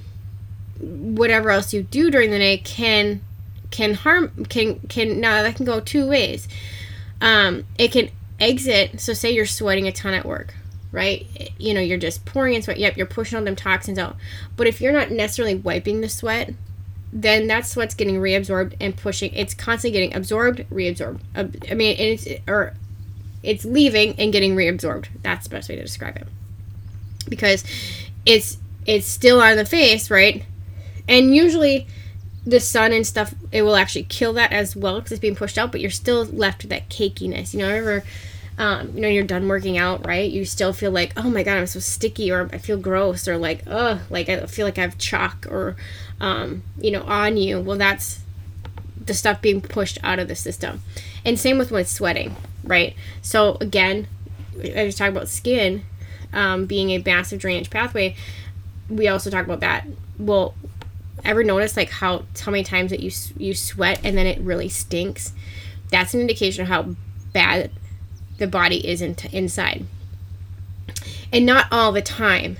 whatever 0.81 1.51
else 1.51 1.73
you 1.73 1.83
do 1.83 2.09
during 2.09 2.31
the 2.31 2.39
day 2.39 2.57
can 2.57 3.21
can 3.69 3.93
harm 3.93 4.45
can 4.45 4.79
can 4.81 5.19
now 5.19 5.41
that 5.41 5.55
can 5.55 5.65
go 5.65 5.79
two 5.79 6.07
ways. 6.07 6.47
Um, 7.21 7.65
it 7.77 7.91
can 7.91 8.09
exit. 8.39 8.99
So 8.99 9.13
say 9.13 9.31
you're 9.31 9.45
sweating 9.45 9.87
a 9.87 9.91
ton 9.91 10.13
at 10.13 10.25
work, 10.25 10.53
right? 10.91 11.25
You 11.57 11.73
know 11.73 11.81
you're 11.81 11.97
just 11.97 12.25
pouring 12.25 12.55
in 12.55 12.61
sweat. 12.61 12.77
Yep, 12.77 12.97
you're 12.97 13.05
pushing 13.05 13.37
all 13.37 13.45
them 13.45 13.55
toxins 13.55 13.97
out. 13.97 14.17
But 14.57 14.67
if 14.67 14.81
you're 14.81 14.93
not 14.93 15.11
necessarily 15.11 15.55
wiping 15.55 16.01
the 16.01 16.09
sweat, 16.09 16.53
then 17.13 17.47
that 17.47 17.65
sweat's 17.65 17.93
getting 17.93 18.15
reabsorbed 18.15 18.75
and 18.79 18.95
pushing. 18.95 19.33
It's 19.33 19.53
constantly 19.53 19.97
getting 19.97 20.15
absorbed, 20.15 20.65
reabsorbed. 20.69 21.19
I 21.35 21.73
mean, 21.73 21.95
it's 21.97 22.27
or 22.47 22.73
it's 23.43 23.65
leaving 23.65 24.15
and 24.19 24.33
getting 24.33 24.55
reabsorbed. 24.55 25.07
That's 25.21 25.45
the 25.45 25.49
best 25.49 25.69
way 25.69 25.75
to 25.75 25.81
describe 25.81 26.17
it. 26.17 26.27
Because 27.29 27.63
it's 28.25 28.57
it's 28.85 29.07
still 29.07 29.41
on 29.41 29.57
the 29.57 29.65
face, 29.65 30.09
right? 30.09 30.43
And 31.07 31.35
usually 31.35 31.87
the 32.45 32.59
sun 32.59 32.91
and 32.91 33.05
stuff 33.05 33.33
it 33.51 33.61
will 33.61 33.75
actually 33.75 34.03
kill 34.03 34.33
that 34.33 34.51
as 34.51 34.75
well 34.75 34.95
because 34.95 35.11
it's 35.11 35.21
being 35.21 35.35
pushed 35.35 35.57
out 35.57 35.71
but 35.71 35.79
you're 35.79 35.91
still 35.91 36.25
left 36.25 36.63
with 36.63 36.69
that 36.69 36.89
cakiness 36.89 37.53
you 37.53 37.59
know 37.59 37.69
ever 37.69 38.03
um, 38.57 38.91
you 38.93 39.01
know 39.01 39.07
you're 39.07 39.23
done 39.23 39.47
working 39.47 39.77
out 39.77 40.05
right? 40.05 40.29
You 40.29 40.45
still 40.45 40.73
feel 40.73 40.91
like 40.91 41.13
oh 41.17 41.29
my 41.29 41.43
god 41.43 41.57
i'm 41.57 41.67
so 41.67 41.79
sticky 41.79 42.31
or 42.31 42.49
i 42.51 42.57
feel 42.57 42.77
gross 42.77 43.27
or 43.27 43.37
like 43.37 43.63
oh 43.67 44.01
like 44.09 44.27
i 44.29 44.45
feel 44.45 44.65
like 44.65 44.77
i 44.77 44.81
have 44.81 44.97
chalk 44.97 45.45
or 45.49 45.75
um, 46.19 46.63
you 46.79 46.91
know 46.91 47.03
on 47.03 47.37
you. 47.37 47.59
Well 47.59 47.77
that's 47.77 48.19
the 49.03 49.13
stuff 49.13 49.41
being 49.41 49.61
pushed 49.61 49.97
out 50.03 50.19
of 50.19 50.27
the 50.27 50.35
system. 50.35 50.81
And 51.25 51.39
same 51.39 51.57
with 51.57 51.71
when 51.71 51.81
it's 51.81 51.91
sweating 51.91 52.35
right? 52.63 52.95
So 53.21 53.57
again 53.61 54.07
i 54.75 54.83
was 54.83 54.95
talking 54.95 55.15
about 55.15 55.27
skin 55.27 55.83
um, 56.33 56.65
being 56.65 56.91
a 56.91 57.01
massive 57.03 57.39
drainage 57.39 57.69
pathway. 57.69 58.15
We 58.89 59.07
also 59.07 59.29
talk 59.29 59.45
about 59.45 59.61
that. 59.61 59.87
Well 60.19 60.53
ever 61.23 61.43
notice 61.43 61.77
like 61.77 61.89
how 61.89 62.23
how 62.39 62.51
many 62.51 62.63
times 62.63 62.91
that 62.91 62.99
you 62.99 63.11
you 63.37 63.53
sweat 63.53 64.01
and 64.03 64.17
then 64.17 64.25
it 64.25 64.39
really 64.41 64.69
stinks? 64.69 65.33
That's 65.89 66.13
an 66.13 66.21
indication 66.21 66.63
of 66.63 66.67
how 66.67 66.95
bad 67.33 67.71
the 68.37 68.47
body 68.47 68.85
is 68.87 69.01
in 69.01 69.15
inside. 69.31 69.85
And 71.31 71.45
not 71.45 71.67
all 71.71 71.91
the 71.91 72.01
time, 72.01 72.57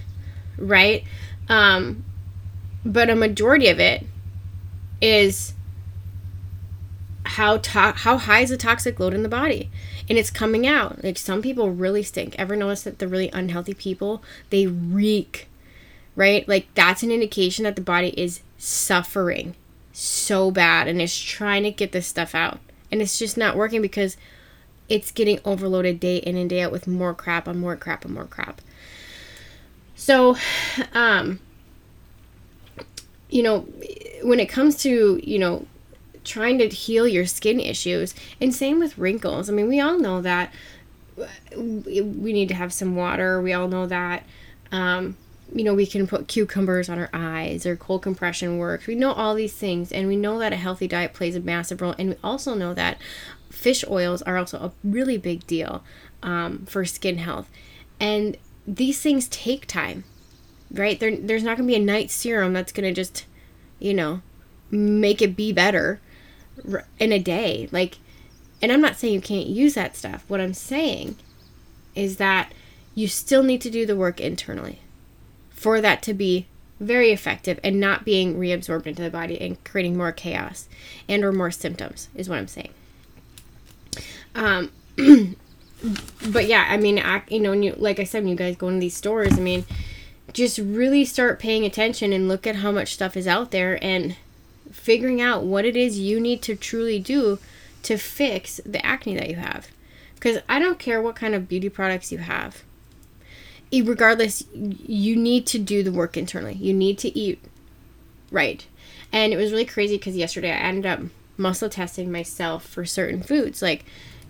right? 0.58 1.03
Um, 1.50 2.03
but 2.86 3.10
a 3.10 3.15
majority 3.15 3.68
of 3.68 3.80
it 3.80 4.06
is 5.01 5.53
how 7.24 7.58
to- 7.58 7.94
how 7.98 8.18
high 8.18 8.41
is 8.41 8.50
the 8.50 8.58
toxic 8.58 9.00
load 9.00 9.13
in 9.13 9.24
the 9.24 9.30
body 9.30 9.70
and 10.10 10.18
it's 10.18 10.32
coming 10.32 10.65
out 10.65 11.03
like 11.03 11.18
some 11.18 11.41
people 11.41 11.70
really 11.72 12.03
stink 12.03 12.36
ever 12.38 12.56
notice 12.56 12.82
that 12.84 13.00
the 13.00 13.08
really 13.08 13.30
unhealthy 13.32 13.74
people 13.74 14.24
they 14.50 14.65
reek 14.65 15.48
right 16.15 16.48
like 16.48 16.68
that's 16.75 17.03
an 17.03 17.12
indication 17.12 17.63
that 17.63 17.75
the 17.75 17.82
body 17.82 18.10
is 18.20 18.41
suffering 18.58 19.56
so 19.94 20.51
bad 20.51 20.88
and 20.88 21.01
is 21.01 21.18
trying 21.20 21.63
to 21.63 21.72
get 21.72 21.91
this 21.91 22.08
stuff 22.08 22.34
out. 22.36 22.60
And 22.91 23.01
it's 23.01 23.20
just 23.20 23.38
not 23.38 23.56
working 23.56 23.82
because 23.82 24.18
it's 24.89 25.12
getting 25.12 25.39
overloaded 25.46 26.00
day 26.00 26.18
in 26.18 26.36
and 26.36 26.50
day 26.50 26.62
out 26.62 26.72
with 26.72 26.88
more 26.88 27.13
crap 27.13 27.48
and 27.48 27.60
more 27.60 27.75
crap 27.75 28.03
and 28.06 28.13
more 28.13 28.25
crap. 28.25 28.62
So, 29.96 30.36
um, 30.94 31.39
you 33.30 33.44
know, 33.44 33.62
when 34.24 34.39
it 34.39 34.50
comes 34.50 34.75
to, 34.77 35.20
you 35.24 35.39
know, 35.39 35.65
trying 36.24 36.58
to 36.60 36.68
heal 36.68 37.08
your 37.08 37.25
skin 37.25 37.60
issues, 37.60 38.13
and 38.39 38.53
same 38.53 38.77
with 38.77 38.98
wrinkles. 38.98 39.50
I 39.50 39.53
mean, 39.53 39.68
we 39.68 39.80
all 39.80 39.98
know 39.98 40.22
that 40.22 40.53
we 41.56 42.34
need 42.34 42.48
to 42.50 42.53
have 42.53 42.72
some 42.72 42.96
water. 42.96 43.41
We 43.41 43.53
all 43.53 43.68
know 43.68 43.88
that 43.88 44.24
um, 44.72 45.18
you 45.53 45.63
know, 45.63 45.74
we 45.74 45.86
can 45.86 46.08
put 46.08 46.27
cucumbers 46.27 46.89
on 46.89 46.98
our 46.98 47.10
eyes 47.13 47.65
or 47.65 47.75
cold 47.75 48.01
compression 48.01 48.58
works. 48.58 48.88
We 48.88 48.96
know 48.96 49.12
all 49.12 49.36
these 49.36 49.53
things, 49.53 49.91
and 49.91 50.08
we 50.08 50.15
know 50.15 50.39
that 50.39 50.53
a 50.53 50.58
healthy 50.58 50.88
diet 50.88 51.13
plays 51.13 51.36
a 51.36 51.41
massive 51.41 51.81
role. 51.81 51.96
And 52.00 52.10
we 52.10 52.15
also 52.24 52.53
know 52.53 52.74
that 52.74 52.98
fish 53.50 53.84
oils 53.89 54.22
are 54.22 54.38
also 54.38 54.58
a 54.58 54.72
really 54.84 55.17
big 55.17 55.46
deal 55.48 55.84
um, 56.24 56.65
for 56.65 56.86
skin 56.86 57.17
health. 57.17 57.50
And 58.00 58.38
these 58.65 59.01
things 59.01 59.27
take 59.27 59.67
time, 59.67 60.05
right? 60.72 61.00
There, 61.00 61.15
there's 61.15 61.43
not 61.43 61.58
going 61.58 61.67
to 61.67 61.72
be 61.72 61.81
a 61.81 61.86
night 61.86 62.12
serum 62.12 62.53
that's 62.53 62.72
going 62.72 62.88
to 62.88 62.93
just, 62.93 63.25
you 63.79 63.93
know, 63.93 64.22
make 64.70 65.22
it 65.22 65.36
be 65.36 65.51
better 65.51 66.00
in 66.98 67.12
a 67.12 67.20
day. 67.20 67.67
Like, 67.72 67.98
and 68.62 68.72
I'm 68.72 68.81
not 68.81 68.96
saying 68.96 69.13
you 69.13 69.22
can't 69.22 69.48
use 69.48 69.74
that 69.74 69.98
stuff. 69.98 70.24
What 70.27 70.39
I'm 70.39 70.53
saying 70.53 71.17
is 71.93 72.17
that 72.17 72.53
you 72.96 73.08
still 73.08 73.43
need 73.43 73.60
to 73.62 73.70
do 73.70 73.86
the 73.86 73.96
work 73.96 74.22
internally 74.22 74.79
for 75.62 75.80
that 75.80 76.01
to 76.01 76.12
be 76.12 76.48
very 76.80 77.12
effective 77.12 77.60
and 77.63 77.80
not 77.80 78.03
being 78.03 78.36
reabsorbed 78.39 78.88
into 78.88 79.03
the 79.03 79.12
body 79.12 79.39
and 79.39 79.63
creating 79.63 79.96
more 79.96 80.12
chaos 80.12 80.68
and 81.08 81.24
or 81.24 81.32
more 81.32 81.51
symptoms 81.51 82.10
is 82.15 82.27
what 82.27 82.39
i'm 82.39 82.48
saying. 82.48 82.74
Um 84.34 84.72
but 86.30 86.48
yeah 86.48 86.65
i 86.68 86.77
mean 86.77 86.98
I, 86.98 87.22
you 87.27 87.39
know 87.39 87.51
you 87.51 87.75
like 87.77 88.00
i 88.00 88.03
said 88.03 88.24
when 88.24 88.30
you 88.30 88.36
guys 88.36 88.56
go 88.56 88.70
into 88.70 88.80
these 88.80 88.96
stores 88.96 89.34
i 89.34 89.41
mean 89.41 89.65
just 90.34 90.58
really 90.58 91.06
start 91.06 91.39
paying 91.39 91.65
attention 91.65 92.12
and 92.12 92.27
look 92.27 92.48
at 92.48 92.58
how 92.58 92.72
much 92.72 92.94
stuff 92.94 93.15
is 93.15 93.27
out 93.27 93.51
there 93.51 93.84
and 93.84 94.15
figuring 94.72 95.22
out 95.22 95.44
what 95.44 95.65
it 95.65 95.75
is 95.75 96.00
you 96.00 96.20
need 96.20 96.41
to 96.41 96.56
truly 96.56 97.00
do 97.00 97.38
to 97.84 97.98
fix 97.98 98.60
the 98.65 98.84
acne 98.86 99.15
that 99.15 99.30
you 99.30 99.36
have. 99.36 99.68
Because 100.15 100.39
i 100.50 100.58
don't 100.58 100.80
care 100.80 101.01
what 101.01 101.15
kind 101.15 101.36
of 101.36 101.48
beauty 101.48 101.70
products 101.70 102.12
you 102.12 102.18
have 102.18 102.63
regardless, 103.72 104.44
you 104.54 105.16
need 105.16 105.46
to 105.48 105.60
do 105.60 105.84
the 105.84 105.92
work 105.92 106.18
internally. 106.18 106.56
You 106.56 106.74
need 106.74 106.98
to 107.00 107.18
eat 107.18 107.40
right. 108.32 108.66
And 109.13 109.32
it 109.32 109.38
was 109.38 109.51
really 109.51 109.66
crazy 109.66 109.98
because 109.98 110.16
yesterday 110.16 110.51
I 110.51 110.56
ended 110.56 110.86
up 110.86 111.00
muscle 111.38 111.70
testing 111.70 112.12
myself 112.12 112.66
for 112.66 112.86
certain 112.86 113.24
foods. 113.24 113.62
Like, 113.62 113.86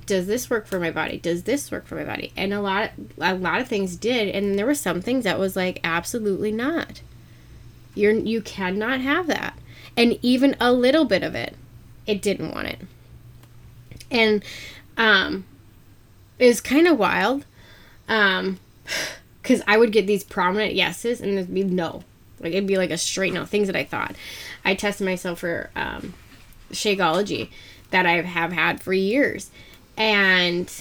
does 0.05 0.27
this 0.27 0.49
work 0.49 0.67
for 0.67 0.79
my 0.79 0.91
body? 0.91 1.17
Does 1.17 1.43
this 1.43 1.71
work 1.71 1.85
for 1.85 1.95
my 1.95 2.03
body? 2.03 2.31
And 2.35 2.53
a 2.53 2.61
lot 2.61 2.91
a 3.19 3.33
lot 3.35 3.61
of 3.61 3.67
things 3.67 3.95
did 3.95 4.33
and 4.35 4.57
there 4.57 4.65
were 4.65 4.75
some 4.75 5.01
things 5.01 5.23
that 5.23 5.39
was 5.39 5.55
like 5.55 5.79
absolutely 5.83 6.51
not. 6.51 7.01
You're 7.95 8.13
you 8.13 8.41
cannot 8.41 9.01
have 9.01 9.27
that. 9.27 9.57
And 9.95 10.17
even 10.21 10.55
a 10.59 10.71
little 10.71 11.05
bit 11.05 11.23
of 11.23 11.35
it, 11.35 11.55
it 12.07 12.21
didn't 12.21 12.53
want 12.53 12.67
it. 12.67 12.79
And 14.09 14.43
um 14.97 15.45
it 16.39 16.47
was 16.47 16.61
kind 16.61 16.87
of 16.87 16.97
wild. 16.97 17.45
Um 18.07 18.59
cuz 19.43 19.61
I 19.67 19.77
would 19.77 19.91
get 19.91 20.07
these 20.07 20.23
prominent 20.23 20.75
yeses 20.75 21.21
and 21.21 21.33
it'd 21.33 21.53
be 21.53 21.63
no. 21.63 22.03
Like 22.39 22.53
it'd 22.53 22.67
be 22.67 22.77
like 22.77 22.91
a 22.91 22.97
straight 22.97 23.33
no 23.33 23.45
things 23.45 23.67
that 23.67 23.75
I 23.75 23.83
thought. 23.83 24.15
I 24.65 24.75
tested 24.75 25.05
myself 25.05 25.39
for 25.39 25.69
um 25.75 26.13
Shakeology 26.71 27.49
that 27.91 28.05
I 28.05 28.21
have 28.21 28.51
had 28.51 28.81
for 28.81 28.93
years 28.93 29.51
and 29.97 30.71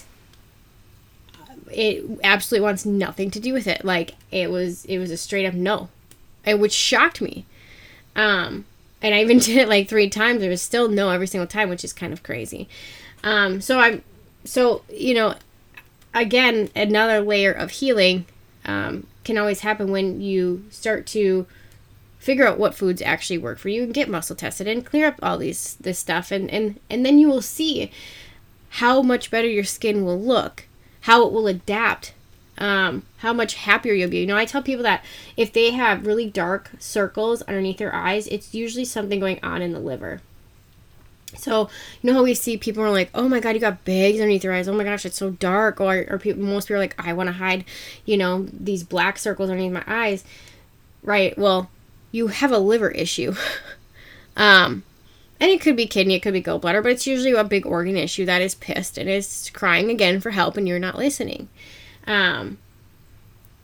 it 1.73 2.05
absolutely 2.25 2.65
wants 2.65 2.85
nothing 2.85 3.31
to 3.31 3.41
do 3.41 3.53
with 3.53 3.67
it. 3.67 3.85
Like 3.85 4.13
it 4.31 4.51
was 4.51 4.85
it 4.87 4.99
was 4.99 5.11
a 5.11 5.17
straight 5.17 5.47
up 5.47 5.55
no. 5.55 5.89
It 6.45 6.59
which 6.59 6.73
shocked 6.73 7.21
me. 7.21 7.45
Um 8.17 8.65
and 9.03 9.15
I 9.15 9.21
even 9.21 9.39
did 9.41 9.57
it 9.57 9.69
like 9.69 9.89
three 9.89 10.09
times. 10.09 10.41
There 10.41 10.51
was 10.51 10.63
still 10.63 10.89
no 10.89 11.11
every 11.11 11.27
single 11.27 11.47
time, 11.47 11.69
which 11.69 11.85
is 11.85 11.93
kind 11.93 12.13
of 12.13 12.23
crazy. 12.23 12.69
Um 13.23 13.61
so 13.61 13.79
I'm 13.79 14.03
so, 14.45 14.83
you 14.91 15.15
know, 15.15 15.35
again, 16.15 16.71
another 16.75 17.21
layer 17.21 17.53
of 17.53 17.71
healing 17.73 18.25
um, 18.71 19.07
can 19.25 19.37
always 19.37 19.61
happen 19.61 19.91
when 19.91 20.21
you 20.21 20.65
start 20.71 21.07
to 21.09 21.47
figure 22.19 22.47
out 22.47 22.59
what 22.59 22.75
foods 22.75 23.03
actually 23.03 23.39
work 23.39 23.59
for 23.59 23.69
you 23.69 23.83
and 23.83 23.95
get 23.95 24.09
muscle 24.09 24.37
tested 24.37 24.69
and 24.69 24.85
clear 24.85 25.07
up 25.07 25.19
all 25.23 25.39
these 25.39 25.75
this 25.77 25.99
stuff 25.99 26.31
and 26.31 26.51
and 26.51 26.79
and 26.91 27.05
then 27.05 27.19
you 27.19 27.29
will 27.29 27.43
see 27.43 27.91
how 28.75 29.03
much 29.03 29.31
better 29.31 29.49
your 29.49 29.65
skin 29.65 30.05
will 30.05 30.21
look, 30.21 30.67
how 31.03 31.27
it 31.27 31.33
will 31.33 31.49
adapt, 31.49 32.15
um, 32.59 33.03
how 33.19 33.33
much 33.33 33.55
happier 33.55 33.93
you'll 33.93 34.11
be. 34.11 34.21
You 34.21 34.27
know, 34.27 34.37
I 34.37 34.45
tell 34.45 34.63
people 34.63 34.85
that 34.85 35.05
if 35.37 35.53
they 35.53 35.73
have 35.73 36.07
really 36.07 36.31
dark 36.31 36.71
circles 36.79 37.43
underneath 37.43 37.79
their 37.79 37.95
eyes, 37.95 38.29
it's 38.29 38.55
usually 38.55 38.85
something 38.85 39.19
going 39.19 39.41
on 39.43 39.61
in 39.61 39.73
the 39.73 39.81
liver. 39.81 40.21
So, 41.37 41.69
you 42.01 42.11
know 42.11 42.15
how 42.15 42.23
we 42.23 42.35
see 42.35 42.57
people 42.57 42.83
are 42.83 42.91
like, 42.91 43.11
oh 43.15 43.29
my 43.29 43.41
god, 43.41 43.55
you 43.55 43.61
got 43.61 43.85
bags 43.85 44.19
underneath 44.19 44.45
your 44.45 44.53
eyes. 44.53 44.69
Oh 44.69 44.75
my 44.75 44.85
gosh, 44.85 45.05
it's 45.05 45.17
so 45.17 45.31
dark. 45.31 45.81
Or, 45.81 46.07
or 46.09 46.19
people, 46.19 46.43
most 46.43 46.69
people 46.69 46.77
are 46.77 46.85
like, 46.85 46.95
I 46.99 47.13
want 47.13 47.29
to 47.29 47.33
hide, 47.33 47.65
you 48.05 48.17
know, 48.17 48.47
these 48.53 48.83
black 48.83 49.19
circles 49.19 49.51
underneath 49.51 49.73
my 49.73 49.85
eyes. 49.87 50.25
Right. 51.03 51.37
Well, 51.39 51.71
you 52.13 52.29
have 52.29 52.53
a 52.53 52.59
liver 52.59 52.91
issue. 52.91 53.35
um, 54.37 54.83
and 55.41 55.51
it 55.51 55.61
could 55.61 55.77
be 55.77 55.87
kidney, 55.87 56.15
it 56.15 56.21
could 56.21 56.35
be 56.35 56.43
gallbladder, 56.43 56.83
but 56.83 56.93
it's 56.93 57.07
usually 57.07 57.33
a 57.33 57.45
big 57.45 57.65
organ 57.65 57.97
issue 57.97 58.27
that 58.27 58.43
is 58.43 58.55
pissed 58.55 58.99
and 58.99 59.09
is 59.09 59.51
crying 59.55 59.91
again 59.91 60.21
for 60.21 60.31
help 60.31 60.57
and 60.57 60.69
you're 60.69 60.79
not 60.79 60.99
listening. 60.99 61.49
Um, 62.07 62.59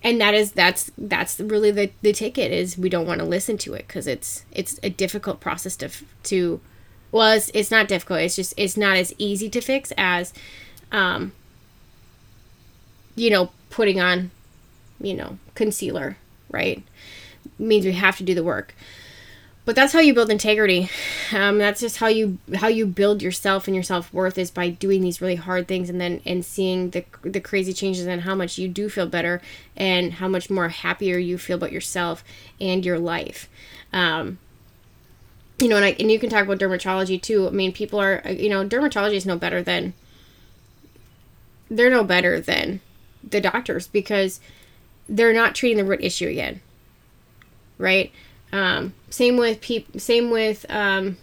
and 0.03 0.21
that 0.21 0.35
is 0.35 0.53
that's 0.53 0.91
that's 0.97 1.41
really 1.41 1.71
the, 1.71 1.91
the 2.01 2.13
ticket 2.13 2.53
is 2.53 2.79
we 2.79 2.89
don't 2.89 3.07
want 3.07 3.19
to 3.19 3.27
listen 3.27 3.59
to 3.59 3.75
it 3.75 3.87
because 3.89 4.07
it's 4.07 4.45
it's 4.53 4.79
a 4.83 4.89
difficult 4.89 5.41
process 5.41 5.77
to 5.77 5.91
to 6.23 6.61
well 7.17 7.37
it's, 7.37 7.51
it's 7.55 7.71
not 7.71 7.89
difficult. 7.89 8.21
It's 8.21 8.37
just 8.37 8.55
it's 8.57 8.77
not 8.77 8.97
as 8.97 9.15
easy 9.19 9.49
to 9.51 9.61
fix 9.61 9.93
as 9.97 10.33
um 10.93 11.33
you 13.15 13.31
know 13.31 13.51
putting 13.71 14.01
on 14.01 14.31
you 15.01 15.15
know 15.15 15.39
concealer 15.55 16.17
right? 16.51 16.83
Means 17.59 17.85
we 17.85 17.93
have 17.93 18.17
to 18.19 18.23
do 18.23 18.35
the 18.35 18.45
work. 18.45 18.75
But 19.65 19.75
that's 19.75 19.93
how 19.93 19.99
you 19.99 20.15
build 20.15 20.31
integrity. 20.31 20.89
Um, 21.33 21.59
that's 21.59 21.81
just 21.81 21.97
how 21.97 22.07
you 22.07 22.39
how 22.55 22.69
you 22.69 22.87
build 22.87 23.21
yourself 23.21 23.67
and 23.67 23.75
your 23.75 23.83
self-worth 23.83 24.39
is 24.39 24.51
by 24.51 24.69
doing 24.71 25.01
these 25.01 25.21
really 25.21 25.35
hard 25.35 25.67
things 25.67 25.91
and 25.91 26.01
then 26.01 26.21
and 26.25 26.45
seeing 26.45 26.91
the 26.91 27.05
the 27.23 27.41
crazy 27.41 27.73
changes 27.73 28.07
and 28.07 28.23
how 28.23 28.37
much 28.37 28.59
you 28.59 28.69
do 28.69 28.89
feel 28.89 29.09
better 29.09 29.43
and 29.77 30.15
how 30.15 30.29
much 30.29 30.51
more 30.51 30.69
happier 30.69 31.19
you 31.19 31.37
feel 31.37 31.57
about 31.57 31.73
yourself 31.73 32.23
and 32.61 32.85
your 32.85 32.99
life. 32.99 33.49
Um, 33.93 34.39
you 35.59 35.69
know 35.69 35.77
and, 35.77 35.85
I, 35.85 35.97
and 35.99 36.11
you 36.11 36.19
can 36.19 36.31
talk 36.31 36.45
about 36.45 36.59
dermatology 36.59 37.21
too 37.21 37.47
i 37.47 37.51
mean 37.51 37.73
people 37.73 38.01
are 38.01 38.23
you 38.29 38.49
know 38.49 38.67
dermatology 38.67 39.15
is 39.15 39.27
no 39.27 39.37
better 39.37 39.63
than 39.63 39.95
they're 41.71 41.91
no 41.91 42.05
better 42.05 42.41
than 42.41 42.81
the 43.29 43.41
doctors 43.41 43.89
because 43.89 44.41
they're 45.09 45.33
not 45.33 45.55
treating 45.55 45.79
the 45.79 45.85
root 45.85 46.03
issue 46.03 46.29
again 46.29 46.61
right 47.79 48.13
um, 48.53 48.95
same 49.11 49.37
with 49.37 49.61
people. 49.61 49.99
Same 50.01 50.31
with 50.31 50.67
um, 50.71 51.17